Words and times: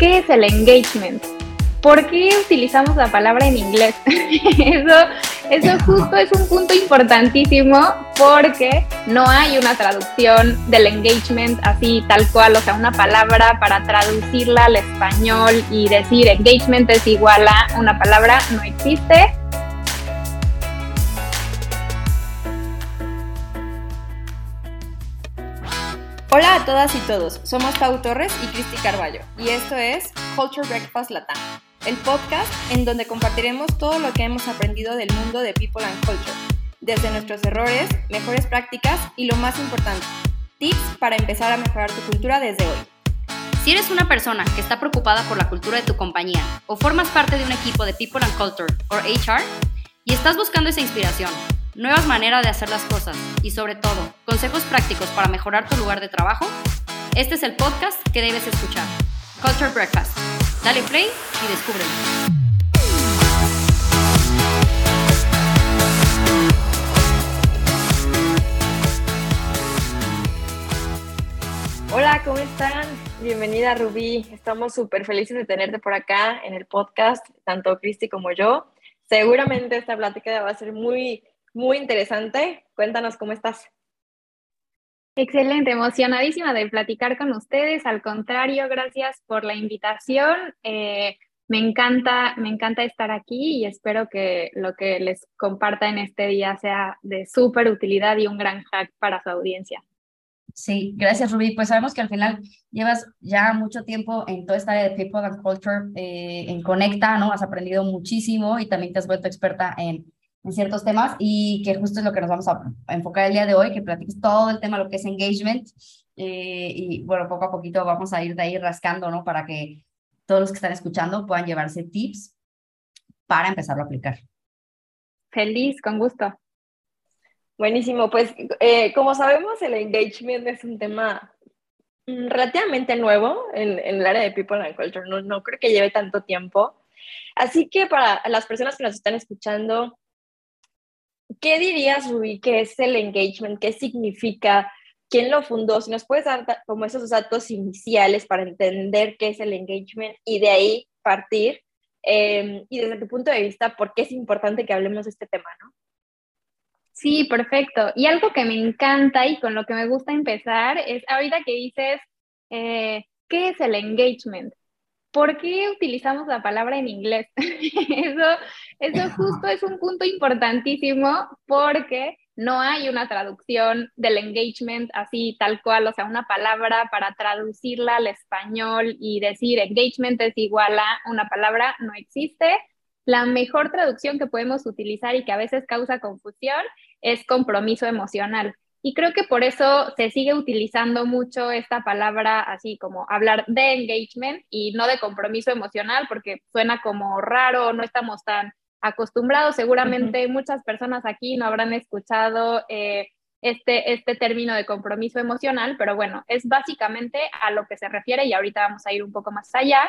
¿Qué 0.00 0.16
es 0.16 0.30
el 0.30 0.44
engagement? 0.44 1.22
¿Por 1.82 2.06
qué 2.06 2.30
utilizamos 2.42 2.96
la 2.96 3.08
palabra 3.08 3.46
en 3.46 3.58
inglés? 3.58 3.94
eso, 4.06 4.96
eso 5.50 5.84
justo 5.84 6.16
es 6.16 6.32
un 6.32 6.48
punto 6.48 6.72
importantísimo 6.72 7.78
porque 8.16 8.86
no 9.06 9.28
hay 9.28 9.58
una 9.58 9.76
traducción 9.76 10.58
del 10.70 10.86
engagement 10.86 11.60
así 11.64 12.02
tal 12.08 12.26
cual, 12.32 12.56
o 12.56 12.60
sea, 12.60 12.72
una 12.72 12.92
palabra 12.92 13.58
para 13.60 13.82
traducirla 13.82 14.64
al 14.64 14.76
español 14.76 15.62
y 15.70 15.90
decir 15.90 16.28
engagement 16.28 16.88
es 16.88 17.06
igual 17.06 17.46
a 17.46 17.66
una 17.78 17.98
palabra, 17.98 18.38
no 18.52 18.62
existe. 18.62 19.34
Hola 26.32 26.54
a 26.54 26.64
todas 26.64 26.94
y 26.94 26.98
todos, 27.08 27.40
somos 27.42 27.76
Pau 27.76 28.00
Torres 28.02 28.32
y 28.44 28.46
Cristi 28.46 28.76
Carballo 28.76 29.18
y 29.36 29.48
esto 29.48 29.74
es 29.74 30.12
Culture 30.36 30.64
Breakfast 30.68 31.10
Latam, 31.10 31.36
el 31.86 31.96
podcast 31.96 32.48
en 32.70 32.84
donde 32.84 33.04
compartiremos 33.04 33.76
todo 33.78 33.98
lo 33.98 34.12
que 34.12 34.22
hemos 34.22 34.46
aprendido 34.46 34.94
del 34.94 35.12
mundo 35.12 35.40
de 35.40 35.52
People 35.54 35.84
and 35.84 36.06
Culture, 36.06 36.36
desde 36.80 37.10
nuestros 37.10 37.42
errores, 37.42 37.88
mejores 38.10 38.46
prácticas 38.46 39.00
y 39.16 39.24
lo 39.26 39.34
más 39.34 39.58
importante, 39.58 40.06
tips 40.58 40.78
para 41.00 41.16
empezar 41.16 41.50
a 41.50 41.56
mejorar 41.56 41.90
tu 41.90 42.00
cultura 42.02 42.38
desde 42.38 42.64
hoy. 42.64 42.78
Si 43.64 43.72
eres 43.72 43.90
una 43.90 44.06
persona 44.06 44.44
que 44.54 44.60
está 44.60 44.78
preocupada 44.78 45.24
por 45.24 45.36
la 45.36 45.48
cultura 45.48 45.78
de 45.78 45.82
tu 45.82 45.96
compañía 45.96 46.44
o 46.68 46.76
formas 46.76 47.08
parte 47.08 47.38
de 47.38 47.44
un 47.44 47.50
equipo 47.50 47.84
de 47.84 47.92
People 47.94 48.24
and 48.24 48.38
Culture 48.38 48.72
o 48.90 48.94
HR 48.98 49.42
y 50.04 50.12
estás 50.12 50.36
buscando 50.36 50.70
esa 50.70 50.80
inspiración, 50.80 51.30
nuevas 51.74 52.06
maneras 52.06 52.44
de 52.44 52.50
hacer 52.50 52.68
las 52.68 52.82
cosas 52.82 53.16
y 53.42 53.50
sobre 53.50 53.74
todo 53.74 54.14
consejos 54.30 54.62
prácticos 54.62 55.08
para 55.08 55.26
mejorar 55.26 55.68
tu 55.68 55.76
lugar 55.76 56.00
de 56.00 56.08
trabajo, 56.08 56.46
este 57.16 57.34
es 57.34 57.42
el 57.42 57.56
podcast 57.56 58.00
que 58.12 58.22
debes 58.22 58.46
escuchar. 58.46 58.86
Culture 59.42 59.72
Breakfast. 59.74 60.16
Dale 60.62 60.82
play 60.82 61.06
y 61.06 61.50
descúbrelo. 61.50 61.90
Hola, 71.92 72.22
¿cómo 72.24 72.38
están? 72.38 72.86
Bienvenida 73.20 73.74
Rubí. 73.74 74.28
Estamos 74.30 74.74
súper 74.74 75.04
felices 75.04 75.36
de 75.36 75.44
tenerte 75.44 75.80
por 75.80 75.92
acá 75.92 76.40
en 76.44 76.54
el 76.54 76.66
podcast, 76.66 77.26
tanto 77.42 77.80
Cristi 77.80 78.08
como 78.08 78.30
yo. 78.30 78.70
Seguramente 79.08 79.76
esta 79.76 79.96
plática 79.96 80.40
va 80.40 80.50
a 80.50 80.54
ser 80.54 80.72
muy 80.72 81.24
muy 81.52 81.78
interesante. 81.78 82.64
Cuéntanos 82.76 83.16
cómo 83.16 83.32
estás. 83.32 83.68
Excelente, 85.22 85.72
emocionadísima 85.72 86.54
de 86.54 86.70
platicar 86.70 87.18
con 87.18 87.30
ustedes. 87.32 87.84
Al 87.84 88.00
contrario, 88.00 88.66
gracias 88.70 89.22
por 89.26 89.44
la 89.44 89.54
invitación. 89.54 90.34
Eh, 90.62 91.18
me 91.46 91.58
encanta, 91.58 92.34
me 92.38 92.48
encanta 92.48 92.84
estar 92.84 93.10
aquí 93.10 93.58
y 93.58 93.66
espero 93.66 94.08
que 94.08 94.50
lo 94.54 94.74
que 94.76 94.98
les 94.98 95.26
comparta 95.36 95.90
en 95.90 95.98
este 95.98 96.26
día 96.28 96.56
sea 96.56 96.96
de 97.02 97.26
súper 97.26 97.68
utilidad 97.68 98.16
y 98.16 98.28
un 98.28 98.38
gran 98.38 98.62
hack 98.62 98.92
para 98.98 99.22
su 99.22 99.28
audiencia. 99.28 99.84
Sí, 100.54 100.94
gracias 100.96 101.32
Rubí. 101.32 101.54
Pues 101.54 101.68
sabemos 101.68 101.92
que 101.92 102.00
al 102.00 102.08
final 102.08 102.40
llevas 102.70 103.06
ya 103.20 103.52
mucho 103.52 103.84
tiempo 103.84 104.24
en 104.26 104.46
toda 104.46 104.56
esta 104.56 104.72
área 104.72 104.88
de 104.88 104.96
People 104.96 105.20
and 105.20 105.42
Culture, 105.42 105.90
eh, 105.96 106.46
en 106.48 106.62
Conecta, 106.62 107.18
¿no? 107.18 107.30
Has 107.30 107.42
aprendido 107.42 107.84
muchísimo 107.84 108.58
y 108.58 108.70
también 108.70 108.94
te 108.94 109.00
has 109.00 109.06
vuelto 109.06 109.28
experta 109.28 109.74
en 109.76 110.06
en 110.42 110.52
ciertos 110.52 110.84
temas 110.84 111.16
y 111.18 111.62
que 111.64 111.74
justo 111.74 112.00
es 112.00 112.04
lo 112.04 112.12
que 112.12 112.20
nos 112.20 112.30
vamos 112.30 112.48
a, 112.48 112.62
enfocar 112.88 113.26
el 113.26 113.32
día 113.32 113.46
de 113.46 113.54
hoy, 113.54 113.72
que 113.72 113.82
platiques 113.82 114.20
todo 114.20 114.50
el 114.50 114.60
tema, 114.60 114.78
lo 114.78 114.88
que 114.88 114.96
es 114.96 115.04
engagement 115.04 115.68
eh, 116.16 116.72
y 116.74 117.02
bueno, 117.04 117.28
poco 117.28 117.46
a 117.46 117.50
poquito 117.50 117.84
vamos 117.84 118.12
a 118.12 118.22
ir 118.22 118.34
de 118.34 118.42
ahí 118.42 118.58
rascando, 118.58 119.10
¿no? 119.10 119.24
Para 119.24 119.44
que 119.44 119.84
todos 120.26 120.40
los 120.40 120.50
que 120.50 120.56
están 120.56 120.72
escuchando 120.72 121.26
puedan 121.26 121.46
llevarse 121.46 121.82
tips 121.82 122.36
para 123.26 123.48
empezarlo 123.48 123.82
a 123.82 123.86
aplicar. 123.86 124.18
Feliz, 125.30 125.80
con 125.80 125.98
gusto. 125.98 126.38
Buenísimo, 127.56 128.10
pues 128.10 128.34
eh, 128.58 128.92
como 128.94 129.14
sabemos 129.14 129.60
el 129.60 129.74
engagement 129.74 130.46
es 130.46 130.64
un 130.64 130.78
tema 130.78 131.34
mm, 132.06 132.28
relativamente 132.28 132.96
nuevo 132.96 133.44
en, 133.52 133.78
en, 133.78 133.96
el 133.96 134.06
área 134.06 134.22
de 134.22 134.32
People 134.32 134.66
and 134.66 134.74
Culture, 134.74 135.06
no, 135.06 135.20
no 135.20 135.42
creo 135.42 135.58
que 135.60 135.70
lleve 135.70 135.90
tanto 135.90 136.22
tiempo. 136.22 136.74
Así 137.36 137.68
que 137.68 137.86
para 137.86 138.22
las 138.28 138.46
personas 138.46 138.76
que 138.76 138.84
nos 138.84 138.94
están 138.94 139.14
escuchando, 139.14 139.99
¿Qué 141.40 141.58
dirías, 141.58 142.10
Rubí, 142.10 142.40
que 142.40 142.60
es 142.60 142.78
el 142.78 142.96
engagement? 142.96 143.60
¿Qué 143.60 143.72
significa? 143.72 144.72
¿Quién 145.08 145.30
lo 145.30 145.42
fundó? 145.42 145.80
Si 145.80 145.90
nos 145.90 146.04
puedes 146.04 146.24
dar 146.24 146.46
como 146.66 146.84
esos 146.84 147.10
datos 147.10 147.50
iniciales 147.50 148.26
para 148.26 148.42
entender 148.42 149.16
qué 149.18 149.28
es 149.28 149.40
el 149.40 149.52
engagement 149.52 150.16
y 150.24 150.40
de 150.40 150.48
ahí 150.48 150.88
partir. 151.02 151.60
Em, 152.02 152.64
y 152.68 152.80
desde 152.80 152.98
tu 152.98 153.06
punto 153.08 153.30
de 153.30 153.42
vista, 153.42 153.76
¿por 153.76 153.92
qué 153.94 154.02
es 154.02 154.12
importante 154.12 154.64
que 154.64 154.72
hablemos 154.72 155.04
de 155.04 155.10
este 155.10 155.26
tema, 155.26 155.48
no? 155.62 155.72
Sí, 156.92 157.24
perfecto. 157.24 157.92
Y 157.94 158.06
algo 158.06 158.32
que 158.32 158.44
me 158.44 158.54
encanta 158.54 159.26
y 159.26 159.38
con 159.40 159.54
lo 159.54 159.64
que 159.64 159.74
me 159.74 159.86
gusta 159.86 160.12
empezar 160.12 160.78
es 160.78 161.02
ahorita 161.08 161.42
que 161.44 161.52
dices, 161.52 162.00
eh, 162.50 163.04
¿qué 163.28 163.50
es 163.50 163.60
el 163.60 163.74
engagement? 163.74 164.52
¿Por 165.10 165.38
qué 165.38 165.70
utilizamos 165.70 166.26
la 166.26 166.42
palabra 166.42 166.78
en 166.78 166.88
inglés? 166.88 167.28
eso, 167.36 168.26
eso 168.78 169.14
justo 169.16 169.46
es 169.48 169.62
un 169.62 169.78
punto 169.78 170.04
importantísimo 170.04 171.28
porque 171.46 172.16
no 172.36 172.60
hay 172.60 172.88
una 172.88 173.06
traducción 173.06 173.90
del 173.96 174.16
engagement 174.16 174.90
así 174.94 175.36
tal 175.38 175.60
cual, 175.62 175.86
o 175.86 175.92
sea, 175.92 176.06
una 176.06 176.26
palabra 176.26 176.88
para 176.90 177.14
traducirla 177.14 177.96
al 177.96 178.06
español 178.06 178.96
y 178.98 179.20
decir 179.20 179.58
engagement 179.58 180.20
es 180.22 180.32
igual 180.36 180.78
a 180.78 181.00
una 181.06 181.28
palabra, 181.28 181.76
no 181.80 181.92
existe. 181.94 182.58
La 183.04 183.26
mejor 183.26 183.70
traducción 183.70 184.18
que 184.18 184.26
podemos 184.26 184.66
utilizar 184.66 185.14
y 185.16 185.24
que 185.24 185.32
a 185.32 185.36
veces 185.36 185.64
causa 185.66 186.00
confusión 186.00 186.62
es 187.02 187.26
compromiso 187.26 187.86
emocional. 187.86 188.54
Y 188.82 188.94
creo 188.94 189.12
que 189.12 189.24
por 189.24 189.44
eso 189.44 189.92
se 189.96 190.10
sigue 190.10 190.32
utilizando 190.34 191.04
mucho 191.04 191.50
esta 191.50 191.82
palabra 191.84 192.40
así 192.40 192.78
como 192.78 193.06
hablar 193.10 193.44
de 193.46 193.74
engagement 193.74 194.42
y 194.48 194.72
no 194.72 194.86
de 194.86 194.98
compromiso 194.98 195.50
emocional 195.50 196.06
porque 196.08 196.42
suena 196.50 196.80
como 196.82 197.20
raro, 197.20 197.72
no 197.74 197.82
estamos 197.82 198.24
tan 198.24 198.52
acostumbrados. 198.80 199.56
Seguramente 199.56 200.26
muchas 200.28 200.62
personas 200.64 201.04
aquí 201.04 201.36
no 201.36 201.44
habrán 201.44 201.74
escuchado 201.74 202.64
eh, 202.68 203.08
este, 203.42 203.92
este 203.92 204.16
término 204.16 204.54
de 204.54 204.66
compromiso 204.66 205.18
emocional, 205.18 205.76
pero 205.78 205.96
bueno, 205.96 206.24
es 206.28 206.46
básicamente 206.46 207.18
a 207.42 207.50
lo 207.50 207.66
que 207.66 207.76
se 207.76 207.88
refiere 207.88 208.24
y 208.26 208.32
ahorita 208.32 208.62
vamos 208.62 208.86
a 208.86 208.92
ir 208.92 209.02
un 209.02 209.12
poco 209.12 209.30
más 209.30 209.54
allá. 209.54 209.88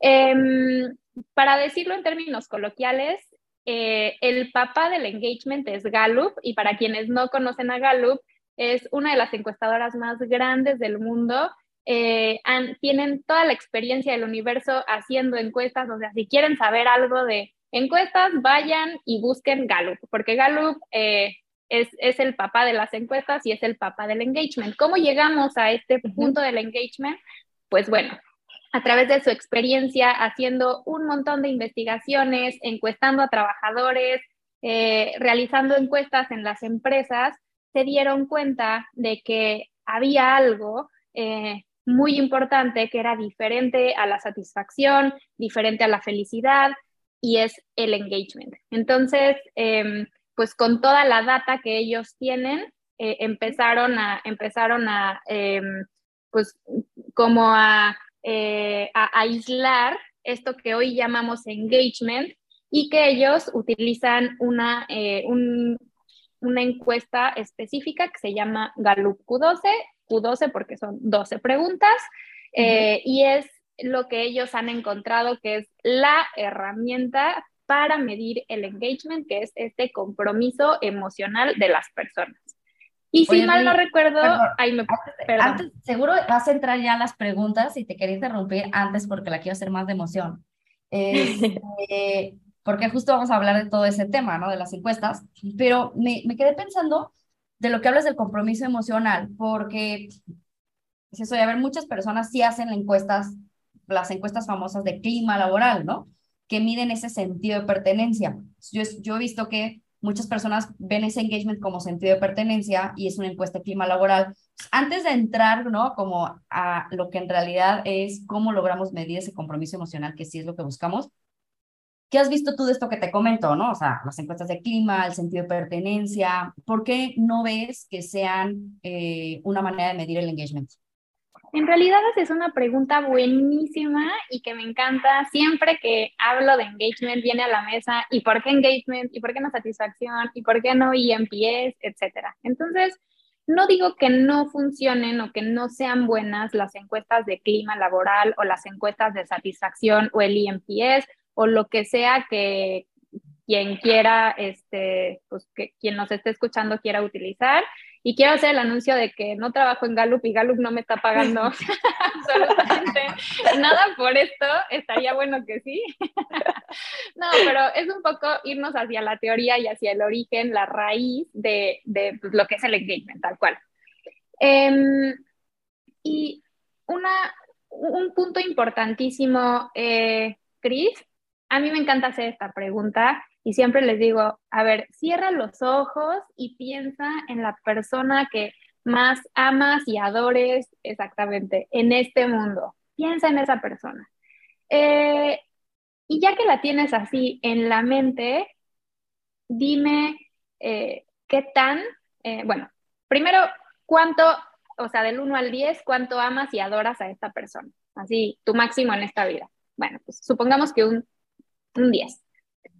Em, 0.00 0.96
para 1.34 1.56
decirlo 1.56 1.94
en 1.94 2.02
términos 2.02 2.48
coloquiales, 2.48 3.20
eh, 3.66 4.16
el 4.20 4.50
papá 4.50 4.90
del 4.90 5.06
engagement 5.06 5.68
es 5.68 5.84
Gallup 5.84 6.34
y 6.42 6.54
para 6.54 6.76
quienes 6.76 7.08
no 7.08 7.28
conocen 7.28 7.70
a 7.70 7.78
Gallup, 7.78 8.20
es 8.62 8.88
una 8.92 9.12
de 9.12 9.16
las 9.16 9.32
encuestadoras 9.34 9.94
más 9.94 10.18
grandes 10.20 10.78
del 10.78 10.98
mundo. 10.98 11.50
Eh, 11.84 12.40
tienen 12.80 13.22
toda 13.24 13.44
la 13.44 13.52
experiencia 13.52 14.12
del 14.12 14.24
universo 14.24 14.84
haciendo 14.86 15.36
encuestas, 15.36 15.90
o 15.90 15.98
sea, 15.98 16.12
si 16.12 16.28
quieren 16.28 16.56
saber 16.56 16.86
algo 16.86 17.24
de 17.24 17.52
encuestas, 17.72 18.30
vayan 18.40 18.98
y 19.04 19.20
busquen 19.20 19.66
Gallup, 19.66 19.98
porque 20.10 20.36
Gallup 20.36 20.78
eh, 20.92 21.36
es, 21.68 21.88
es, 21.98 22.20
el 22.20 22.36
papá 22.36 22.64
de 22.64 22.74
las 22.74 22.92
encuestas 22.94 23.44
y 23.46 23.52
es 23.52 23.62
el 23.62 23.76
papá 23.76 24.06
del 24.06 24.22
engagement. 24.22 24.76
¿Cómo 24.76 24.96
llegamos 24.96 25.56
a 25.56 25.72
este 25.72 25.98
punto 25.98 26.40
del 26.40 26.58
engagement? 26.58 27.18
Pues 27.68 27.88
bueno, 27.88 28.16
a 28.72 28.82
través 28.82 29.08
de 29.08 29.22
su 29.22 29.30
experiencia 29.30 30.10
haciendo 30.10 30.82
un 30.86 31.06
montón 31.06 31.42
de 31.42 31.48
investigaciones, 31.48 32.58
encuestando 32.62 33.22
a 33.22 33.28
trabajadores, 33.28 34.20
eh, 34.62 35.14
realizando 35.18 35.76
encuestas 35.76 36.30
en 36.30 36.44
las 36.44 36.62
empresas, 36.62 37.36
se 37.72 37.84
dieron 37.84 38.26
cuenta 38.26 38.88
de 38.92 39.22
que 39.24 39.70
había 39.86 40.36
algo 40.36 40.90
eh, 41.14 41.64
muy 41.84 42.16
importante 42.18 42.88
que 42.88 43.00
era 43.00 43.16
diferente 43.16 43.94
a 43.94 44.06
la 44.06 44.20
satisfacción, 44.20 45.14
diferente 45.36 45.84
a 45.84 45.88
la 45.88 46.00
felicidad, 46.00 46.72
y 47.20 47.38
es 47.38 47.54
el 47.76 47.94
engagement. 47.94 48.54
Entonces, 48.70 49.36
em, 49.54 50.06
pues 50.34 50.54
con 50.54 50.80
toda 50.80 51.04
la 51.04 51.22
data 51.22 51.60
que 51.62 51.78
ellos 51.78 52.16
tienen, 52.18 52.60
eh, 52.98 53.16
empezaron 53.20 53.98
a, 53.98 54.20
empezaron 54.24 54.88
a 54.88 55.20
em, 55.26 55.84
pues 56.30 56.58
como 57.14 57.54
eh, 58.22 58.90
a, 58.94 59.20
aislar 59.20 59.98
esto 60.24 60.56
que 60.56 60.74
hoy 60.74 60.94
llamamos 60.94 61.46
engagement 61.46 62.32
y 62.70 62.88
que 62.88 63.10
ellos 63.10 63.50
utilizan 63.52 64.36
una, 64.40 64.86
un, 65.26 65.78
una 66.42 66.62
encuesta 66.62 67.30
específica 67.30 68.08
que 68.08 68.18
se 68.18 68.34
llama 68.34 68.72
Gallup 68.76 69.20
Q12, 69.24 69.60
Q12 70.08 70.52
porque 70.52 70.76
son 70.76 70.98
12 71.00 71.38
preguntas, 71.38 71.96
eh, 72.52 73.00
y 73.04 73.24
es 73.24 73.46
lo 73.78 74.08
que 74.08 74.22
ellos 74.22 74.54
han 74.54 74.68
encontrado 74.68 75.38
que 75.40 75.56
es 75.56 75.68
la 75.82 76.26
herramienta 76.36 77.44
para 77.66 77.96
medir 77.96 78.44
el 78.48 78.64
engagement, 78.64 79.26
que 79.26 79.42
es 79.42 79.52
este 79.54 79.90
compromiso 79.92 80.78
emocional 80.82 81.54
de 81.56 81.68
las 81.68 81.86
personas. 81.94 82.36
Y 83.10 83.26
si 83.26 83.42
mal 83.42 83.64
no 83.64 83.74
recuerdo, 83.74 84.20
ahí 84.56 84.72
me 84.72 84.86
perdón. 85.26 85.46
Antes, 85.46 85.72
seguro 85.82 86.14
vas 86.28 86.48
a 86.48 86.52
entrar 86.52 86.80
ya 86.80 86.94
a 86.94 86.98
las 86.98 87.14
preguntas 87.14 87.76
y 87.76 87.84
te 87.84 87.96
quería 87.96 88.14
interrumpir 88.14 88.64
antes 88.72 89.06
porque 89.06 89.30
la 89.30 89.40
quiero 89.40 89.52
hacer 89.52 89.70
más 89.70 89.86
de 89.86 89.92
emoción. 89.92 90.44
Este, 90.94 92.34
porque 92.62 92.90
justo 92.90 93.12
vamos 93.12 93.30
a 93.30 93.36
hablar 93.36 93.62
de 93.62 93.70
todo 93.70 93.84
ese 93.84 94.06
tema, 94.06 94.38
¿no? 94.38 94.50
De 94.50 94.56
las 94.56 94.72
encuestas, 94.72 95.24
pero 95.56 95.92
me, 95.96 96.22
me 96.26 96.36
quedé 96.36 96.54
pensando 96.54 97.12
de 97.58 97.70
lo 97.70 97.80
que 97.80 97.88
hablas 97.88 98.04
del 98.04 98.16
compromiso 98.16 98.64
emocional, 98.64 99.28
porque 99.36 100.08
es 101.12 101.20
eso 101.20 101.34
de, 101.34 101.42
a 101.42 101.46
ver, 101.46 101.58
muchas 101.58 101.86
personas 101.86 102.30
sí 102.30 102.42
hacen 102.42 102.70
encuestas, 102.70 103.34
las 103.86 104.10
encuestas 104.10 104.46
famosas 104.46 104.82
de 104.84 105.00
clima 105.00 105.38
laboral, 105.38 105.84
¿no? 105.84 106.08
Que 106.48 106.60
miden 106.60 106.90
ese 106.90 107.08
sentido 107.08 107.60
de 107.60 107.66
pertenencia. 107.66 108.36
Yo, 108.72 108.82
yo 109.00 109.16
he 109.16 109.18
visto 109.18 109.48
que 109.48 109.82
muchas 110.00 110.26
personas 110.26 110.68
ven 110.78 111.04
ese 111.04 111.20
engagement 111.20 111.60
como 111.60 111.80
sentido 111.80 112.14
de 112.14 112.20
pertenencia 112.20 112.92
y 112.96 113.06
es 113.06 113.18
una 113.18 113.28
encuesta 113.28 113.58
de 113.58 113.64
clima 113.64 113.86
laboral. 113.86 114.34
Antes 114.70 115.04
de 115.04 115.10
entrar, 115.10 115.66
¿no? 115.70 115.94
Como 115.94 116.40
a 116.50 116.88
lo 116.90 117.10
que 117.10 117.18
en 117.18 117.28
realidad 117.28 117.82
es 117.84 118.22
cómo 118.26 118.52
logramos 118.52 118.92
medir 118.92 119.18
ese 119.18 119.32
compromiso 119.32 119.76
emocional, 119.76 120.14
que 120.16 120.24
sí 120.24 120.38
es 120.40 120.46
lo 120.46 120.56
que 120.56 120.62
buscamos, 120.62 121.10
¿Qué 122.12 122.18
has 122.18 122.28
visto 122.28 122.54
tú 122.54 122.66
de 122.66 122.72
esto 122.72 122.90
que 122.90 122.98
te 122.98 123.10
comento, 123.10 123.56
no? 123.56 123.70
O 123.70 123.74
sea, 123.74 124.02
las 124.04 124.18
encuestas 124.18 124.46
de 124.46 124.60
clima, 124.60 125.06
el 125.06 125.14
sentido 125.14 125.44
de 125.44 125.48
pertenencia, 125.48 126.52
¿por 126.66 126.84
qué 126.84 127.14
no 127.16 127.42
ves 127.42 127.86
que 127.88 128.02
sean 128.02 128.78
eh, 128.82 129.40
una 129.44 129.62
manera 129.62 129.88
de 129.88 129.94
medir 129.94 130.18
el 130.18 130.28
engagement? 130.28 130.70
En 131.54 131.66
realidad 131.66 132.00
es 132.16 132.28
una 132.28 132.52
pregunta 132.52 133.00
buenísima 133.00 134.12
y 134.28 134.42
que 134.42 134.54
me 134.54 134.62
encanta. 134.62 135.26
Siempre 135.32 135.78
que 135.80 136.10
hablo 136.18 136.58
de 136.58 136.64
engagement 136.64 137.22
viene 137.22 137.44
a 137.44 137.48
la 137.48 137.62
mesa 137.62 138.04
y 138.10 138.20
por 138.20 138.42
qué 138.42 138.50
engagement 138.50 139.10
y 139.14 139.20
por 139.20 139.32
qué 139.32 139.40
no 139.40 139.50
satisfacción 139.50 140.28
y 140.34 140.42
por 140.42 140.60
qué 140.60 140.74
no 140.74 140.92
EMPS, 140.92 141.78
etcétera. 141.80 142.36
Entonces, 142.42 142.94
no 143.46 143.66
digo 143.66 143.96
que 143.96 144.10
no 144.10 144.50
funcionen 144.50 145.18
o 145.22 145.32
que 145.32 145.40
no 145.40 145.70
sean 145.70 146.06
buenas 146.06 146.52
las 146.52 146.74
encuestas 146.74 147.24
de 147.24 147.40
clima 147.40 147.74
laboral 147.74 148.34
o 148.36 148.44
las 148.44 148.66
encuestas 148.66 149.14
de 149.14 149.26
satisfacción 149.26 150.10
o 150.12 150.20
el 150.20 150.36
EMPS 150.36 151.06
o 151.34 151.46
lo 151.46 151.68
que 151.68 151.84
sea 151.84 152.26
que 152.28 152.86
quien 153.46 153.76
quiera, 153.76 154.30
este, 154.30 155.20
pues 155.28 155.48
que 155.54 155.74
quien 155.80 155.96
nos 155.96 156.10
esté 156.10 156.30
escuchando 156.30 156.78
quiera 156.78 157.02
utilizar. 157.02 157.64
Y 158.04 158.16
quiero 158.16 158.32
hacer 158.32 158.50
el 158.50 158.58
anuncio 158.58 158.96
de 158.96 159.12
que 159.12 159.36
no 159.36 159.52
trabajo 159.52 159.86
en 159.86 159.94
Gallup 159.94 160.24
y 160.24 160.32
Gallup 160.32 160.56
no 160.56 160.72
me 160.72 160.80
está 160.80 160.96
pagando 160.96 161.42
absolutamente 162.14 163.00
nada 163.58 163.80
por 163.96 164.16
esto. 164.16 164.46
Estaría 164.70 165.14
bueno 165.14 165.44
que 165.46 165.60
sí. 165.60 165.82
no, 167.14 167.26
pero 167.44 167.60
es 167.76 167.88
un 167.94 168.02
poco 168.02 168.26
irnos 168.44 168.72
hacia 168.74 169.02
la 169.02 169.18
teoría 169.18 169.58
y 169.58 169.68
hacia 169.68 169.92
el 169.92 170.02
origen, 170.02 170.52
la 170.52 170.66
raíz 170.66 171.28
de, 171.32 171.80
de 171.84 172.18
pues, 172.20 172.32
lo 172.32 172.46
que 172.46 172.56
es 172.56 172.64
el 172.64 172.74
engagement, 172.74 173.20
tal 173.20 173.38
cual. 173.38 173.56
Em, 174.40 175.14
y 176.02 176.42
una, 176.86 177.34
un 177.70 178.12
punto 178.14 178.40
importantísimo, 178.40 179.70
eh, 179.74 180.38
Chris, 180.60 180.92
a 181.52 181.60
mí 181.60 181.70
me 181.70 181.78
encanta 181.78 182.06
hacer 182.06 182.30
esta 182.30 182.50
pregunta 182.50 183.22
y 183.44 183.52
siempre 183.52 183.82
les 183.82 183.98
digo, 183.98 184.40
a 184.50 184.62
ver, 184.62 184.88
cierra 184.90 185.30
los 185.30 185.60
ojos 185.60 186.16
y 186.34 186.56
piensa 186.56 187.06
en 187.28 187.42
la 187.42 187.58
persona 187.62 188.26
que 188.32 188.54
más 188.84 189.20
amas 189.34 189.82
y 189.86 189.98
adores 189.98 190.74
exactamente 190.82 191.68
en 191.70 191.92
este 191.92 192.26
mundo. 192.26 192.74
Piensa 192.96 193.28
en 193.28 193.36
esa 193.36 193.60
persona. 193.60 194.08
Eh, 194.70 195.40
y 196.08 196.20
ya 196.22 196.34
que 196.36 196.46
la 196.46 196.62
tienes 196.62 196.94
así 196.94 197.38
en 197.42 197.68
la 197.68 197.82
mente, 197.82 198.48
dime 199.46 200.16
eh, 200.58 201.04
qué 201.28 201.46
tan, 201.54 201.80
eh, 202.22 202.44
bueno, 202.46 202.70
primero, 203.08 203.40
cuánto, 203.84 204.24
o 204.78 204.88
sea, 204.88 205.02
del 205.02 205.20
1 205.20 205.36
al 205.36 205.50
10, 205.50 205.82
cuánto 205.84 206.18
amas 206.18 206.54
y 206.54 206.60
adoras 206.60 206.98
a 207.02 207.10
esta 207.10 207.30
persona. 207.30 207.68
Así, 207.94 208.38
tu 208.42 208.54
máximo 208.54 208.94
en 208.94 209.02
esta 209.02 209.26
vida. 209.26 209.50
Bueno, 209.76 210.00
pues 210.06 210.18
supongamos 210.24 210.72
que 210.72 210.84
un 210.86 211.06
un 211.74 211.90
10. 211.90 212.22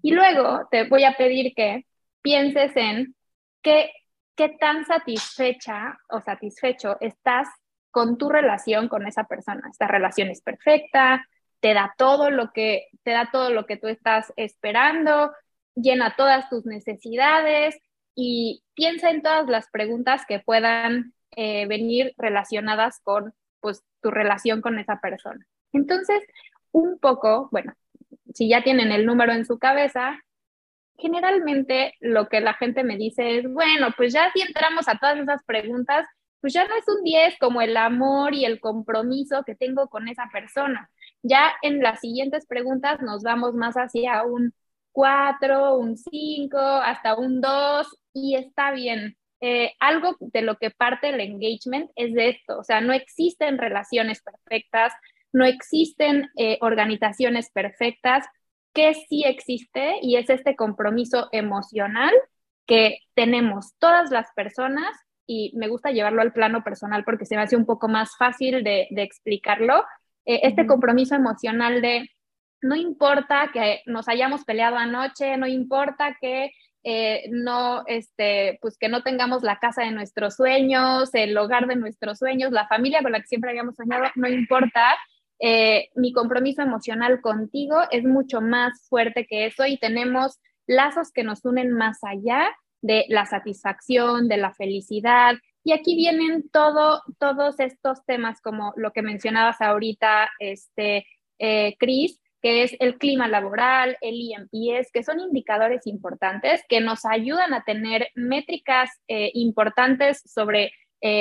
Y 0.03 0.13
luego 0.13 0.69
te 0.71 0.89
voy 0.89 1.05
a 1.05 1.17
pedir 1.17 1.55
que 1.55 1.87
pienses 2.23 2.77
en 2.77 3.15
qué, 3.63 3.91
qué 4.37 4.49
tan 4.61 4.85
satisfecha 4.85 5.99
o 6.09 6.21
satisfecho 6.21 6.97
estás 7.01 7.49
con 7.91 8.19
tu 8.19 8.29
relación 8.29 8.89
con 8.89 9.07
esa 9.07 9.25
persona. 9.25 9.69
Esta 9.71 9.87
relación 9.87 10.29
es 10.29 10.41
perfecta, 10.41 11.27
te 11.61 11.75
da 11.75 11.95
todo 11.97 12.31
lo 12.31 12.53
que 12.53 12.89
te 13.05 13.13
da 13.13 13.31
todo 13.31 13.51
lo 13.51 13.67
que 13.67 13.77
tú 13.77 13.87
estás 13.87 14.33
esperando, 14.37 15.33
llena 15.77 16.17
todas 16.17 16.49
tus 16.49 16.67
necesidades 16.67 17.79
y 18.15 18.65
piensa 18.75 19.11
en 19.11 19.23
todas 19.23 19.47
las 19.47 19.71
preguntas 19.71 20.25
que 20.27 20.41
puedan 20.41 21.15
eh, 21.37 21.67
venir 21.67 22.15
relacionadas 22.19 23.01
con 23.05 23.35
pues 23.61 23.85
tu 24.01 24.11
relación 24.11 24.61
con 24.61 24.79
esa 24.79 25.01
persona. 25.01 25.47
Entonces, 25.73 26.23
un 26.73 26.99
poco, 26.99 27.49
bueno, 27.53 27.75
si 28.35 28.49
ya 28.49 28.63
tienen 28.63 28.93
el 28.93 29.07
número 29.07 29.33
en 29.33 29.45
su 29.45 29.59
cabeza, 29.59 30.19
generalmente 30.99 31.95
lo 32.01 32.29
que 32.29 32.41
la 32.41 32.55
gente 32.55 32.85
me 32.85 32.97
dice 32.97 33.39
es, 33.39 33.53
bueno, 33.53 33.89
pues 33.97 34.13
ya 34.13 34.31
si 34.33 34.43
entramos 34.43 34.89
a 34.89 34.99
todas 34.99 35.19
esas 35.19 35.43
preguntas, 35.45 36.07
pues 36.41 36.53
ya 36.53 36.67
no 36.67 36.75
es 36.77 36.85
un 36.89 37.05
10 37.05 37.39
como 37.39 37.63
el 37.63 37.77
amor 37.77 38.35
y 38.35 38.45
el 38.45 38.61
compromiso 38.61 39.45
que 39.45 39.55
tengo 39.55 39.89
con 39.89 40.09
esa 40.09 40.29
persona. 40.33 40.91
Ya 41.23 41.53
en 41.63 41.81
las 41.81 42.01
siguientes 42.01 42.47
preguntas 42.47 43.01
nos 43.01 43.23
vamos 43.23 43.55
más 43.55 43.77
hacia 43.77 44.25
un 44.25 44.53
4, 44.93 45.77
un 45.79 45.97
5, 45.97 46.59
hasta 46.59 47.17
un 47.17 47.41
2 47.41 47.87
y 48.13 48.37
está 48.37 48.73
bien. 48.73 49.17
Eh, 49.41 49.73
algo 49.81 50.17
de 50.21 50.43
lo 50.43 50.57
que 50.57 50.71
parte 50.71 51.09
el 51.09 51.21
engagement 51.21 51.91
es 51.97 52.15
de 52.15 52.29
esto, 52.31 52.61
o 52.61 52.65
sea, 52.65 52.81
no 52.81 52.93
existen 52.93 53.59
relaciones 53.59 54.23
perfectas, 54.23 54.93
no 55.33 55.45
existen 55.45 56.31
eh, 56.37 56.59
organizaciones 56.61 57.51
perfectas, 57.51 58.27
que 58.73 58.95
sí 58.95 59.25
existe 59.25 59.97
y 60.03 60.17
es 60.17 60.31
este 60.31 60.57
compromiso 60.57 61.29
emocional 61.33 62.13
que 62.67 62.99
tenemos 63.15 63.75
todas 63.79 64.11
las 64.11 64.33
personas 64.35 64.97
y 65.27 65.53
me 65.57 65.69
gusta 65.69 65.91
llevarlo 65.91 66.23
al 66.23 66.33
plano 66.33 66.65
personal 66.65 67.05
porque 67.05 67.27
se 67.27 67.37
me 67.37 67.43
hace 67.43 67.57
un 67.57 67.67
poco 67.67 67.89
más 67.89 68.17
fácil 68.17 68.65
de, 68.65 68.89
explicarlo. 68.91 69.85
Eh, 70.25 70.41
este 70.45 70.67
compromiso 70.67 71.15
emocional 71.15 71.83
de 71.83 72.09
no 72.63 72.77
importa 72.77 73.51
que 73.53 73.83
nos 73.87 74.09
hayamos 74.09 74.45
peleado 74.45 74.77
anoche, 74.77 75.37
no 75.37 75.47
importa 75.47 76.17
que 76.21 76.53
eh, 76.85 77.29
no, 77.31 77.85
este, 77.87 78.59
pues 78.61 78.77
que 78.77 78.89
no 78.89 79.03
tengamos 79.03 79.43
la 79.43 79.59
casa 79.59 79.83
de 79.83 79.93
nuestros 79.93 80.37
sueños, 80.37 81.11
el 81.15 81.37
hogar 81.37 81.67
de 81.67 81.77
nuestros 81.77 82.19
sueños, 82.19 82.53
la 82.53 82.67
familia 82.67 83.03
con 83.03 83.13
la 83.13 83.21
que 83.21 83.27
siempre 83.27 83.51
habíamos 83.51 83.77
soñado, 83.77 84.05
no 84.17 84.29
importa, 84.29 84.97
eh, 85.45 85.89
mi 85.97 86.13
compromiso 86.13 86.63
emocional 86.63 87.21
contigo 87.21 87.77
es 87.91 88.05
mucho 88.05 88.41
más 88.41 88.87
fuerte 88.89 89.27
que 89.27 89.47
eso 89.47 89.67
y 89.67 89.77
tenemos 89.77 90.39
lazos 90.67 91.11
que 91.13 91.25
nos 91.25 91.45
unen 91.45 91.73
más 91.73 91.99
allá 92.05 92.49
de 92.81 93.07
la 93.09 93.27
satisfacción, 93.27 94.29
de 94.29 94.37
la 94.37 94.53
felicidad. 94.55 95.35
Y 95.65 95.73
aquí 95.73 95.97
vienen 95.97 96.49
todo, 96.51 97.03
todos 97.19 97.59
estos 97.59 98.05
temas 98.07 98.41
como 98.41 98.73
lo 98.77 98.93
que 98.93 99.03
mencionabas 99.03 99.61
ahorita, 99.61 100.31
este, 100.39 101.07
eh, 101.41 101.75
Chris, 101.79 102.21
que 102.41 102.63
es 102.63 102.77
el 102.79 102.99
clima 102.99 103.27
laboral, 103.27 103.97
el 104.01 104.15
IMPS, 104.15 104.93
que 104.93 105.03
son 105.03 105.19
indicadores 105.19 105.87
importantes 105.87 106.63
que 106.69 106.81
nos 106.81 107.05
ayudan 107.05 107.53
a 107.55 107.65
tener 107.65 108.11
métricas 108.15 108.91
eh, 109.09 109.31
importantes 109.35 110.23
sobre 110.25 110.73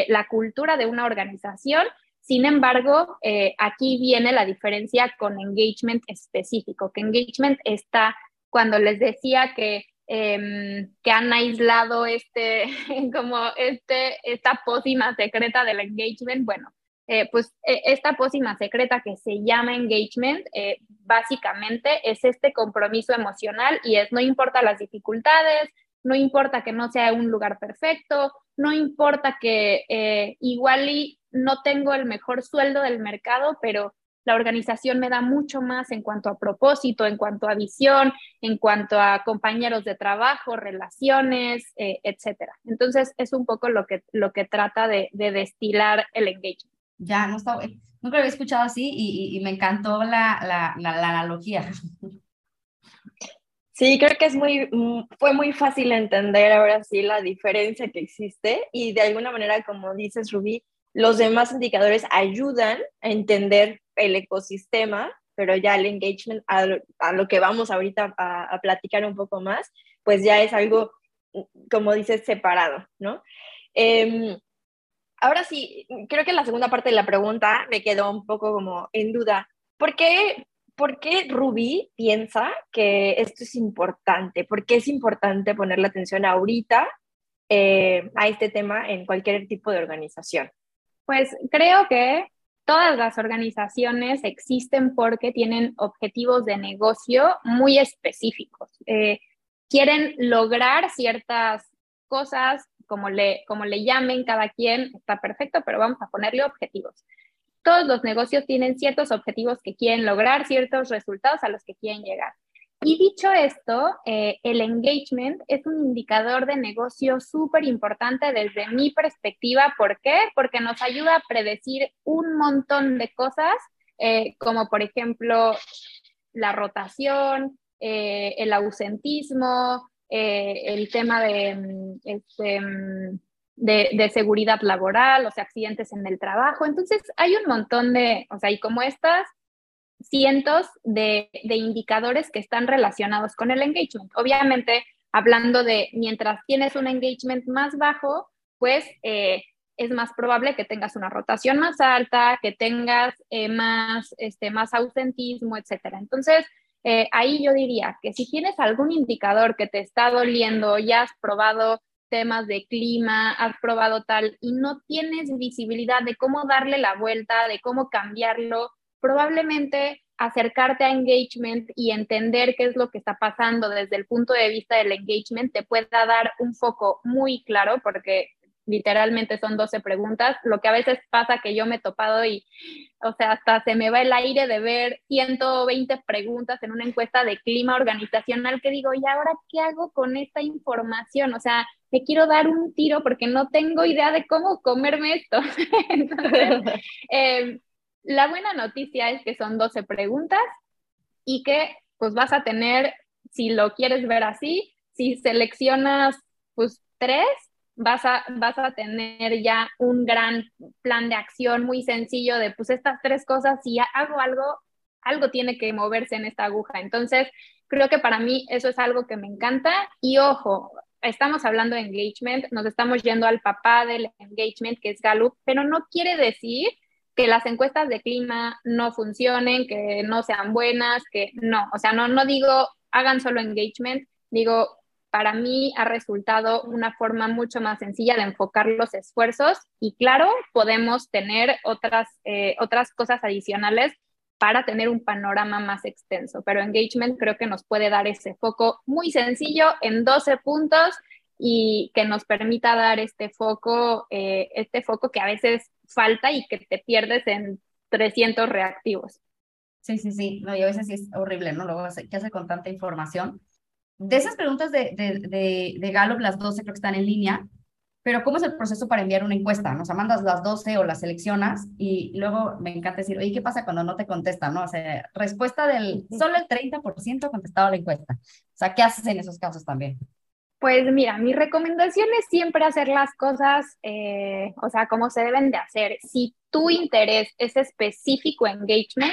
la 0.09 0.27
cultura 0.27 0.77
de 0.77 0.85
una 0.85 1.05
organización 1.05 1.87
sin 2.21 2.45
embargo, 2.45 3.17
eh, 3.21 3.55
aquí 3.57 3.97
viene 3.99 4.31
la 4.31 4.45
diferencia 4.45 5.13
con 5.17 5.39
engagement 5.39 6.03
específico, 6.07 6.91
que 6.93 7.01
engagement 7.01 7.59
está 7.63 8.15
cuando 8.49 8.77
les 8.77 8.99
decía 8.99 9.53
que, 9.55 9.85
em, 10.07 10.93
que 11.03 11.11
han 11.11 11.33
aislado 11.33 12.05
este, 12.05 12.65
como 13.13 13.37
este, 13.57 14.17
esta 14.23 14.61
pócima 14.65 15.15
secreta 15.15 15.63
del 15.63 15.79
engagement, 15.79 16.45
bueno, 16.45 16.69
eh, 17.07 17.27
pues 17.31 17.53
e, 17.63 17.81
esta 17.85 18.13
pócima 18.13 18.55
secreta 18.57 19.01
que 19.03 19.17
se 19.17 19.43
llama 19.43 19.75
engagement, 19.75 20.45
eh, 20.53 20.77
básicamente 20.87 22.07
es 22.09 22.23
este 22.23 22.53
compromiso 22.53 23.13
emocional 23.13 23.79
y 23.83 23.95
es 23.95 24.11
no 24.11 24.19
importa 24.21 24.61
las 24.61 24.77
dificultades, 24.79 25.69
no 26.03 26.15
importa 26.15 26.63
que 26.63 26.71
no 26.71 26.91
sea 26.91 27.13
un 27.13 27.29
lugar 27.31 27.57
perfecto, 27.59 28.31
no 28.57 28.73
importa 28.73 29.37
que 29.41 29.85
igual 30.39 30.89
y 30.89 31.20
no 31.31 31.61
tengo 31.63 31.93
el 31.93 32.05
mejor 32.05 32.43
sueldo 32.43 32.81
del 32.81 32.99
mercado, 32.99 33.57
pero 33.61 33.93
la 34.23 34.35
organización 34.35 34.99
me 34.99 35.09
da 35.09 35.21
mucho 35.21 35.61
más 35.61 35.91
en 35.91 36.01
cuanto 36.01 36.29
a 36.29 36.37
propósito, 36.37 37.05
en 37.05 37.17
cuanto 37.17 37.49
a 37.49 37.55
visión, 37.55 38.13
en 38.41 38.57
cuanto 38.57 38.99
a 38.99 39.23
compañeros 39.23 39.83
de 39.83 39.95
trabajo, 39.95 40.55
relaciones, 40.55 41.71
eh, 41.75 41.99
etcétera. 42.03 42.53
Entonces, 42.65 43.13
es 43.17 43.33
un 43.33 43.45
poco 43.45 43.69
lo 43.69 43.87
que, 43.87 44.03
lo 44.11 44.31
que 44.31 44.45
trata 44.45 44.87
de, 44.87 45.09
destilar 45.11 46.05
el 46.13 46.27
engagement. 46.27 46.75
Ya, 46.97 47.27
no 47.27 47.37
está, 47.37 47.57
nunca 48.01 48.17
lo 48.17 48.17
había 48.17 48.29
escuchado 48.29 48.63
así 48.63 48.91
y, 48.93 49.39
me 49.43 49.51
encantó 49.51 50.03
la, 50.03 50.39
la, 50.43 50.75
la, 50.77 51.09
analogía. 51.09 51.71
Sí, 53.71 53.97
creo 53.97 54.15
que 54.19 54.25
es 54.25 54.35
muy, 54.35 54.69
mm, 54.71 55.07
fue 55.17 55.33
muy 55.33 55.53
fácil 55.53 55.91
entender 55.91 56.51
ahora 56.51 56.83
sí 56.83 57.01
la 57.01 57.21
diferencia 57.21 57.89
que 57.89 58.01
existe 58.01 58.67
y 58.71 58.93
de 58.93 59.01
alguna 59.01 59.31
manera, 59.31 59.63
como 59.63 59.95
dices, 59.95 60.31
Rubí, 60.31 60.63
los 60.93 61.17
demás 61.17 61.51
indicadores 61.51 62.05
ayudan 62.11 62.79
a 63.01 63.09
entender 63.09 63.81
el 63.95 64.15
ecosistema, 64.15 65.11
pero 65.35 65.55
ya 65.55 65.75
el 65.75 65.85
engagement, 65.85 66.43
a 66.47 66.65
lo, 67.13 67.27
que 67.27 67.39
vamos 67.39 67.71
ahorita 67.71 68.13
a, 68.17 68.59
platicar 68.61 69.05
un 69.05 69.15
poco 69.15 69.41
más, 69.41 69.71
pues 70.03 70.23
ya 70.23 70.41
es 70.41 70.53
algo, 70.53 70.91
como 71.69 71.93
dices, 71.93 72.23
separado, 72.25 72.85
¿no? 72.99 73.23
Em, 73.73 74.37
ahora 75.21 75.43
sí, 75.43 75.87
creo 76.09 76.25
que 76.25 76.33
la 76.33 76.45
segunda 76.45 76.69
parte 76.69 76.89
de 76.89 76.95
la 76.95 77.05
pregunta 77.05 77.67
me 77.69 77.81
quedó 77.81 78.11
un 78.11 78.25
poco 78.25 78.53
como 78.53 78.89
en 78.91 79.13
duda. 79.13 79.47
¿Por 79.77 79.95
qué, 79.95 80.45
¿Por 80.75 80.99
qué 80.99 81.27
Ruby 81.29 81.91
piensa 81.95 82.51
que 82.71 83.11
esto 83.13 83.43
es 83.43 83.55
importante? 83.55 84.43
¿Por 84.43 84.65
qué 84.65 84.75
es 84.75 84.87
importante 84.87 85.55
ponerle 85.55 85.87
atención 85.87 86.25
ahorita 86.25 86.87
eh, 87.49 88.11
a 88.15 88.27
este 88.27 88.49
tema 88.49 88.89
en 88.89 89.05
cualquier 89.05 89.47
tipo 89.47 89.71
de 89.71 89.79
organización? 89.79 90.51
Pues 91.05 91.35
creo 91.49 91.87
que 91.89 92.25
todas 92.65 92.97
las 92.97 93.17
organizaciones 93.17 94.23
existen 94.23 94.95
porque 94.95 95.31
tienen 95.31 95.73
objetivos 95.77 96.45
de 96.45 96.57
negocio 96.57 97.37
muy 97.43 97.79
específicos. 97.79 98.69
Eh, 98.85 99.19
quieren 99.69 100.15
lograr 100.17 100.89
ciertas 100.89 101.63
cosas, 102.07 102.67
como 102.87 103.09
le, 103.09 103.43
como 103.47 103.65
le 103.65 103.83
llamen 103.83 104.25
cada 104.25 104.49
quien, 104.49 104.91
está 104.95 105.19
perfecto, 105.21 105.61
pero 105.65 105.79
vamos 105.79 106.01
a 106.01 106.07
ponerle 106.07 106.43
objetivos. 106.43 107.05
Todos 107.63 107.85
los 107.85 108.03
negocios 108.03 108.45
tienen 108.45 108.77
ciertos 108.77 109.11
objetivos 109.11 109.59
que 109.63 109.75
quieren 109.75 110.05
lograr, 110.05 110.45
ciertos 110.45 110.89
resultados 110.89 111.43
a 111.43 111.49
los 111.49 111.63
que 111.63 111.75
quieren 111.75 112.03
llegar. 112.03 112.33
Y 112.83 112.97
dicho 112.97 113.31
esto, 113.31 113.95
eh, 114.05 114.39
el 114.41 114.59
engagement 114.59 115.39
es 115.47 115.67
un 115.67 115.85
indicador 115.85 116.47
de 116.47 116.55
negocio 116.55 117.19
súper 117.19 117.63
importante 117.63 118.33
desde 118.33 118.67
mi 118.69 118.89
perspectiva. 118.89 119.75
¿Por 119.77 119.99
qué? 120.01 120.17
Porque 120.33 120.59
nos 120.59 120.81
ayuda 120.81 121.17
a 121.17 121.23
predecir 121.27 121.91
un 122.03 122.37
montón 122.37 122.97
de 122.97 123.13
cosas, 123.13 123.53
eh, 123.99 124.35
como 124.39 124.67
por 124.67 124.81
ejemplo 124.81 125.53
la 126.33 126.53
rotación, 126.53 127.59
eh, 127.79 128.33
el 128.39 128.51
ausentismo, 128.51 129.87
el 130.09 130.91
tema 130.91 131.21
de, 131.21 131.55
mm, 131.55 131.99
este, 132.03 132.59
mm, 132.59 133.19
de, 133.57 133.89
de, 133.93 134.09
seguridad 134.09 134.59
laboral, 134.61 135.31
sea, 135.31 135.43
accidentes 135.43 135.93
en 135.93 136.05
el 136.05 136.19
trabajo. 136.19 136.65
Entonces, 136.65 137.01
hay 137.15 137.35
un 137.35 137.45
montón 137.47 137.93
de, 137.93 138.27
o 138.29 138.39
sea, 138.39 138.51
y 138.51 138.59
como 138.59 138.81
estas 138.81 139.25
cientos 140.03 140.67
de, 140.83 141.29
indicadores 141.43 142.29
que 142.31 142.39
están 142.39 142.67
relacionados 142.67 143.35
con 143.35 143.51
el 143.51 143.61
engagement. 143.61 144.11
Obviamente, 144.15 144.83
hablando 145.11 145.63
de 145.63 145.89
mientras 145.93 146.39
tienes 146.45 146.75
un 146.75 146.87
engagement 146.87 147.45
más 147.47 147.77
bajo, 147.77 148.27
pues 148.57 148.85
eh, 149.03 149.43
es 149.77 149.91
más 149.91 150.11
probable 150.15 150.55
que 150.55 150.65
tengas 150.65 150.95
una 150.95 151.09
rotación 151.09 151.57
más 151.59 151.79
alta, 151.79 152.39
que 152.41 152.51
tengas 152.51 153.15
eh, 153.29 153.49
más, 153.49 154.13
este, 154.17 154.51
más 154.51 154.73
ausentismo, 154.73 155.57
etcétera. 155.57 155.97
Entonces, 155.99 156.45
eh, 156.83 157.07
ahí 157.11 157.43
yo 157.43 157.53
diría 157.53 157.97
que 158.01 158.13
si 158.13 158.29
tienes 158.29 158.59
algún 158.59 158.91
indicador 158.91 159.55
que 159.55 159.67
te 159.67 159.79
está 159.79 160.09
doliendo, 160.09 160.77
ya 160.79 161.03
has 161.03 161.11
probado 161.21 161.81
temas 162.09 162.45
de 162.45 162.65
clima, 162.67 163.31
has 163.31 163.55
probado 163.61 164.03
tal 164.03 164.37
y 164.41 164.51
no 164.51 164.81
tienes 164.87 165.29
visibilidad 165.37 166.01
de 166.03 166.15
cómo 166.15 166.45
darle 166.45 166.77
la 166.77 166.95
vuelta, 166.95 167.47
de 167.47 167.59
cómo 167.59 167.89
cambiarlo, 167.89 168.69
probablemente 169.01 170.03
acercarte 170.17 170.83
a 170.83 170.91
engagement 170.91 171.69
y 171.75 171.91
entender 171.91 172.55
qué 172.55 172.65
es 172.65 172.75
lo 172.75 172.91
que 172.91 172.99
está 172.99 173.17
pasando 173.19 173.69
desde 173.69 173.95
el 173.95 174.05
punto 174.05 174.33
de 174.33 174.49
vista 174.49 174.77
del 174.77 174.91
engagement 174.91 175.51
te 175.51 175.63
pueda 175.63 176.05
dar 176.05 176.33
un 176.39 176.53
foco 176.53 177.01
muy 177.03 177.43
claro, 177.43 177.81
porque 177.83 178.29
literalmente 178.67 179.39
son 179.39 179.57
12 179.57 179.79
preguntas, 179.79 180.37
lo 180.43 180.59
que 180.59 180.67
a 180.67 180.71
veces 180.71 180.99
pasa 181.09 181.39
que 181.43 181.55
yo 181.55 181.65
me 181.65 181.75
he 181.77 181.79
topado 181.79 182.23
y, 182.23 182.45
o 183.01 183.13
sea, 183.13 183.31
hasta 183.31 183.63
se 183.63 183.75
me 183.75 183.89
va 183.89 184.01
el 184.01 184.13
aire 184.13 184.47
de 184.47 184.59
ver 184.59 185.01
120 185.07 186.01
preguntas 186.05 186.61
en 186.61 186.71
una 186.71 186.85
encuesta 186.85 187.23
de 187.23 187.37
clima 187.39 187.75
organizacional 187.75 188.61
que 188.61 188.69
digo, 188.69 188.93
¿y 188.93 189.01
ahora 189.07 189.31
qué 189.49 189.59
hago 189.59 189.91
con 189.91 190.15
esta 190.17 190.41
información? 190.41 191.33
O 191.33 191.39
sea, 191.39 191.67
me 191.91 192.03
quiero 192.03 192.27
dar 192.27 192.47
un 192.47 192.73
tiro 192.73 193.03
porque 193.03 193.27
no 193.27 193.49
tengo 193.49 193.83
idea 193.85 194.11
de 194.11 194.25
cómo 194.27 194.61
comerme 194.61 195.15
esto. 195.15 195.39
Entonces, 195.89 196.61
eh, 197.11 197.59
la 198.03 198.27
buena 198.27 198.53
noticia 198.53 199.09
es 199.11 199.23
que 199.23 199.35
son 199.35 199.57
12 199.57 199.83
preguntas 199.83 200.39
y 201.25 201.43
que 201.43 201.75
pues 201.97 202.13
vas 202.13 202.33
a 202.33 202.43
tener, 202.43 202.93
si 203.31 203.49
lo 203.49 203.73
quieres 203.75 204.07
ver 204.07 204.23
así, 204.23 204.75
si 204.93 205.17
seleccionas 205.17 206.17
pues 206.55 206.81
tres, 206.97 207.27
vas 207.75 208.03
a, 208.05 208.25
vas 208.29 208.57
a 208.57 208.73
tener 208.73 209.41
ya 209.41 209.69
un 209.77 210.05
gran 210.05 210.45
plan 210.81 211.09
de 211.09 211.15
acción 211.15 211.65
muy 211.65 211.83
sencillo 211.83 212.37
de 212.37 212.51
pues 212.51 212.69
estas 212.69 212.99
tres 213.01 213.25
cosas, 213.25 213.59
si 213.63 213.77
hago 213.93 214.19
algo, 214.19 214.43
algo 215.01 215.29
tiene 215.31 215.57
que 215.57 215.73
moverse 215.73 216.15
en 216.15 216.25
esta 216.25 216.45
aguja. 216.45 216.79
Entonces, 216.79 217.27
creo 217.67 217.89
que 217.89 217.99
para 217.99 218.19
mí 218.19 218.45
eso 218.49 218.69
es 218.69 218.79
algo 218.79 219.07
que 219.07 219.17
me 219.17 219.27
encanta 219.27 219.71
y 220.01 220.17
ojo, 220.17 220.71
estamos 221.01 221.45
hablando 221.45 221.75
de 221.75 221.83
engagement, 221.83 222.45
nos 222.51 222.65
estamos 222.65 223.01
yendo 223.03 223.25
al 223.25 223.41
papá 223.41 223.85
del 223.85 224.09
engagement, 224.19 224.79
que 224.81 224.91
es 224.91 225.01
Gallup, 225.01 225.35
pero 225.45 225.63
no 225.63 225.85
quiere 225.89 226.17
decir 226.17 226.67
que 227.15 227.27
las 227.27 227.45
encuestas 227.45 227.89
de 227.89 228.01
clima 228.01 228.59
no 228.63 228.91
funcionen, 228.93 229.67
que 229.67 230.03
no 230.03 230.23
sean 230.23 230.53
buenas, 230.53 231.03
que 231.11 231.31
no, 231.33 231.69
o 231.73 231.79
sea, 231.79 231.93
no, 231.93 232.07
no 232.07 232.25
digo 232.25 232.69
hagan 232.91 233.21
solo 233.21 233.39
engagement, 233.39 234.07
digo, 234.29 234.77
para 235.09 235.33
mí 235.33 235.73
ha 235.77 235.85
resultado 235.85 236.63
una 236.63 236.93
forma 236.93 237.27
mucho 237.27 237.59
más 237.59 237.79
sencilla 237.79 238.15
de 238.15 238.23
enfocar 238.23 238.67
los 238.67 238.93
esfuerzos 238.93 239.59
y 239.79 239.95
claro, 239.95 240.29
podemos 240.53 241.09
tener 241.09 241.57
otras, 241.63 242.07
eh, 242.23 242.55
otras 242.59 242.93
cosas 242.93 243.21
adicionales 243.23 243.93
para 244.37 244.65
tener 244.65 244.89
un 244.89 245.03
panorama 245.03 245.59
más 245.59 245.85
extenso, 245.85 246.41
pero 246.43 246.61
engagement 246.61 247.19
creo 247.19 247.37
que 247.37 247.45
nos 247.45 247.63
puede 247.63 247.89
dar 247.89 248.07
ese 248.07 248.35
foco 248.35 248.81
muy 248.85 249.11
sencillo 249.11 249.65
en 249.81 250.03
12 250.03 250.37
puntos 250.37 250.95
y 251.37 251.91
que 251.93 252.05
nos 252.05 252.25
permita 252.25 252.75
dar 252.75 252.99
este 252.99 253.29
foco, 253.29 254.07
eh, 254.09 254.49
este 254.55 254.81
foco 254.81 255.11
que 255.11 255.19
a 255.19 255.25
veces 255.25 255.69
falta 255.93 256.31
y 256.31 256.45
que 256.47 256.59
te 256.59 256.83
pierdes 256.85 257.25
en 257.27 257.61
300 257.89 258.49
reactivos. 258.49 259.19
Sí, 259.81 259.97
sí, 259.97 260.11
sí, 260.11 260.41
no, 260.41 260.55
y 260.55 260.61
a 260.61 260.67
veces 260.67 260.87
sí 260.87 260.93
es 260.93 261.09
horrible, 261.15 261.53
¿no? 261.53 261.65
Luego, 261.65 261.83
¿qué 262.09 262.17
hace 262.17 262.29
con 262.29 262.47
tanta 262.47 262.69
información? 262.69 263.41
De 263.97 264.17
esas 264.17 264.35
preguntas 264.35 264.71
de, 264.71 264.93
de, 264.95 265.19
de, 265.27 265.75
de 265.79 265.91
Gallup, 265.91 266.19
las 266.19 266.39
12 266.39 266.63
creo 266.63 266.73
que 266.73 266.77
están 266.77 266.95
en 266.95 267.05
línea, 267.05 267.47
pero 268.03 268.23
¿cómo 268.23 268.37
es 268.37 268.43
el 268.43 268.55
proceso 268.57 268.87
para 268.87 269.03
enviar 269.03 269.23
una 269.23 269.35
encuesta? 269.35 269.73
¿no? 269.73 269.83
O 269.83 269.85
sea, 269.85 269.95
mandas 269.95 270.23
las 270.23 270.43
12 270.43 270.77
o 270.77 270.83
las 270.83 271.01
seleccionas 271.01 271.67
y 271.77 272.11
luego 272.17 272.57
me 272.59 272.75
encanta 272.75 272.97
decir, 272.99 273.17
oye, 273.17 273.31
¿qué 273.33 273.41
pasa 273.41 273.63
cuando 273.65 273.83
no 273.83 273.95
te 273.95 274.07
contestan? 274.07 274.53
¿no? 274.55 274.63
O 274.63 274.67
sea, 274.67 275.09
respuesta 275.13 275.67
del 275.67 276.07
solo 276.11 276.35
el 276.37 276.47
30% 276.47 277.31
contestado 277.31 277.67
a 277.67 277.71
la 277.71 277.77
encuesta. 277.77 278.15
O 278.15 278.57
sea, 278.57 278.73
¿qué 278.75 278.83
haces 278.83 279.05
en 279.07 279.19
esos 279.19 279.39
casos 279.39 279.65
también? 279.65 279.99
Pues 280.61 280.85
mira, 280.91 281.17
mi 281.17 281.33
recomendación 281.33 282.07
es 282.19 282.27
siempre 282.29 282.63
hacer 282.63 282.87
las 282.87 283.09
cosas, 283.15 283.79
eh, 283.81 284.53
o 284.61 284.69
sea, 284.69 284.87
como 284.87 285.09
se 285.09 285.23
deben 285.23 285.49
de 285.49 285.57
hacer. 285.57 285.97
Si 286.03 286.35
tu 286.51 286.69
interés 286.69 287.33
es 287.39 287.57
específico 287.57 288.45
engagement, 288.45 289.11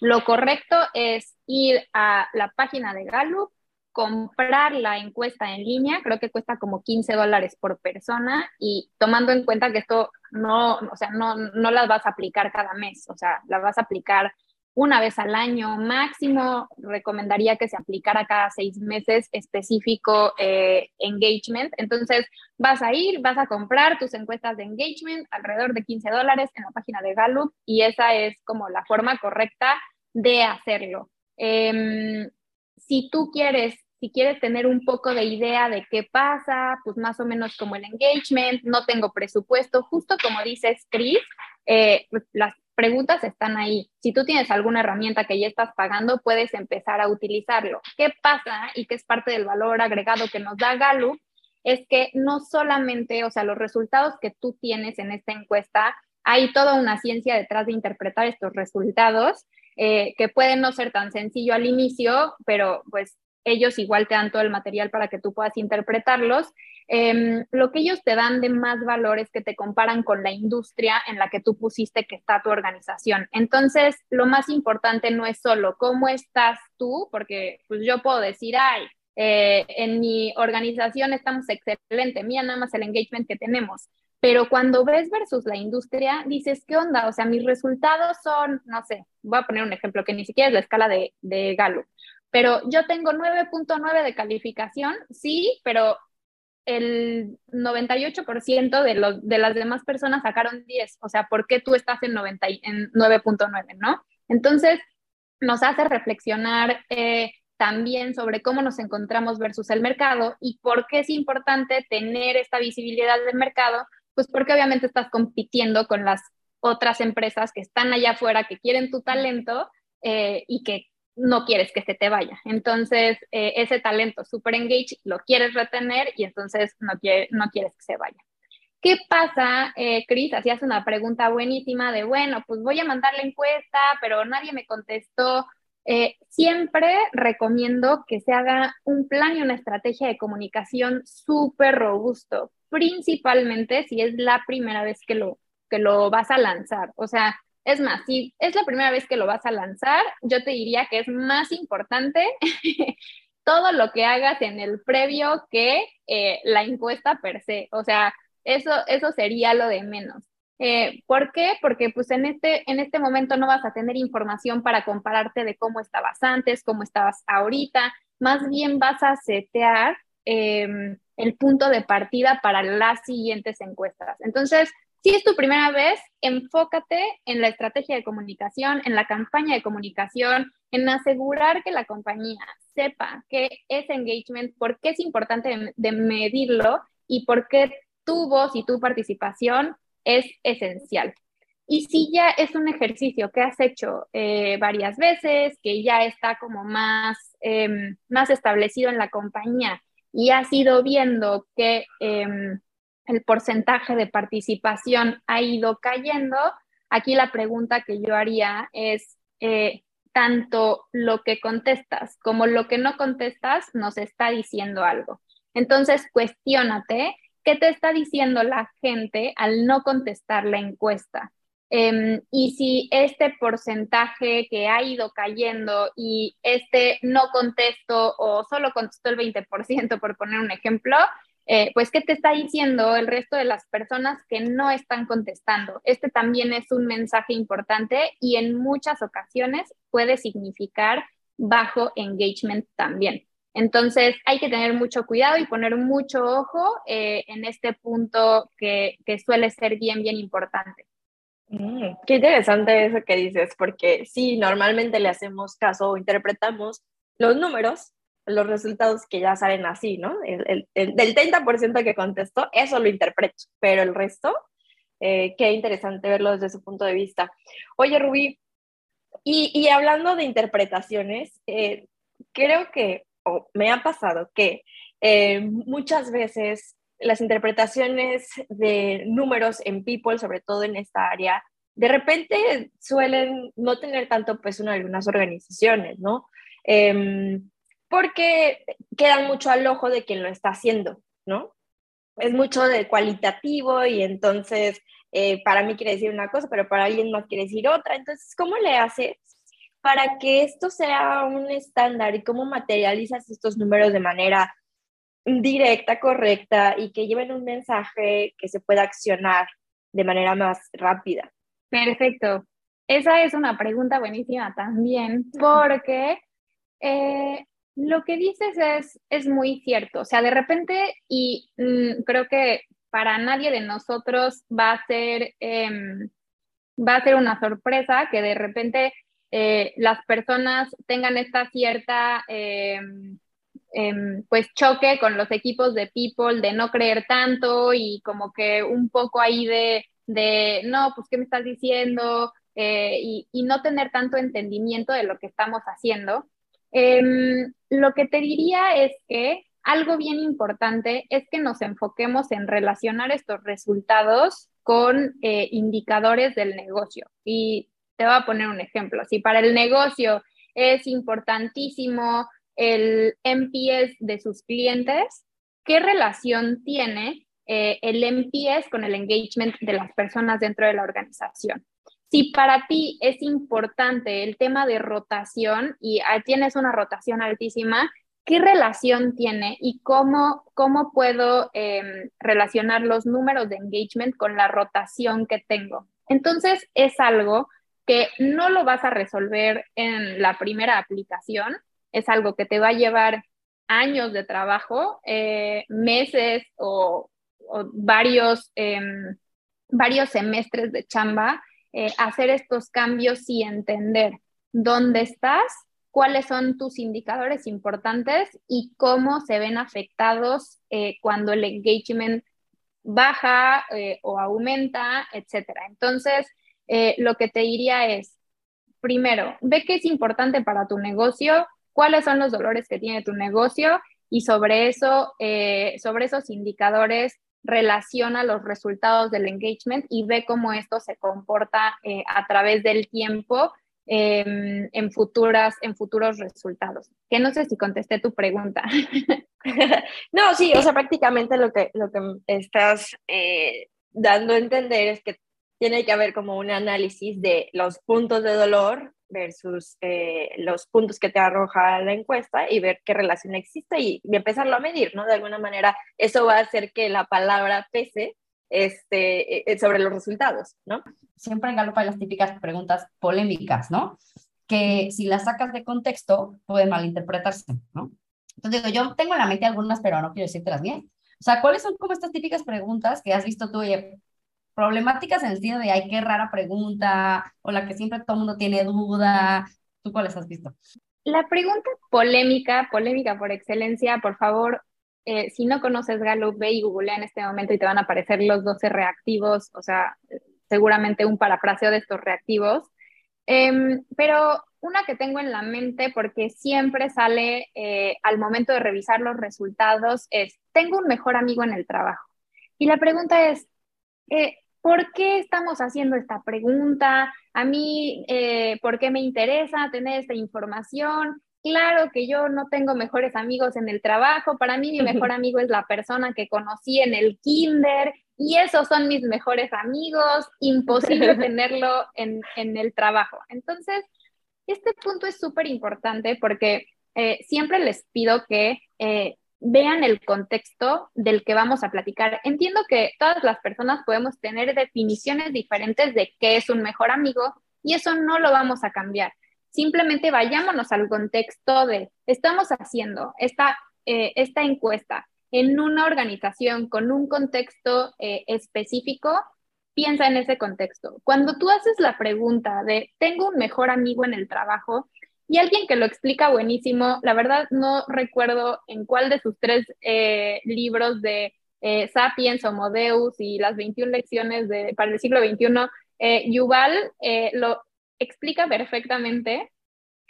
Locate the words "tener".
34.40-34.66, 111.88-112.36, 163.72-163.96, 244.50-244.74, 283.78-284.08, 343.62-343.90, 509.70-510.00, 534.20-534.54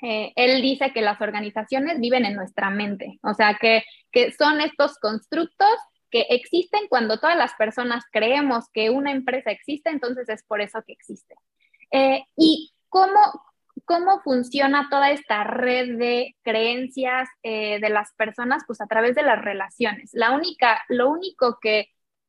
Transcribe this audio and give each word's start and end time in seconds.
él 0.01 0.61
dice 0.61 0.93
que 0.93 1.01
las 1.01 1.21
organizaciones 1.21 2.01
viven 2.01 2.27
en 2.27 2.35
nuestra 2.35 2.71
mente, 2.71 3.19
o 3.23 3.33
sea, 3.33 3.57
que, 3.59 3.83
que 4.13 4.33
son 4.33 4.61
estos 4.61 4.99
constructos 4.99 5.75
que 6.11 6.27
existen 6.31 6.89
cuando 6.89 7.19
todas 7.19 7.37
las 7.37 7.55
personas 7.55 8.05
creemos 8.13 8.67
que 8.73 8.91
una 8.91 9.11
empresa 9.13 9.51
existe, 9.51 9.91
entonces 9.91 10.29
es 10.29 10.43
por 10.45 10.61
eso 10.61 10.83
que 10.87 10.93
existe. 10.93 11.35
y 12.37 12.73
cómo, 12.89 13.21
cómo 13.87 14.21
funciona 14.21 14.89
toda 14.91 15.11
esta 15.11 15.45
red 15.45 15.97
de 15.97 16.37
creencias 16.43 17.29
eh, 17.43 17.81
de 17.81 17.89
las 17.89 18.13
personas, 18.15 18.65
pues 18.67 18.81
a 18.81 18.87
través 18.87 19.15
de 19.15 19.23
las 19.23 19.41
relaciones. 19.43 20.11
La 20.13 20.33
única, 20.33 20.83
lo 20.89 21.09
único 21.09 21.59
que, 21.61 21.89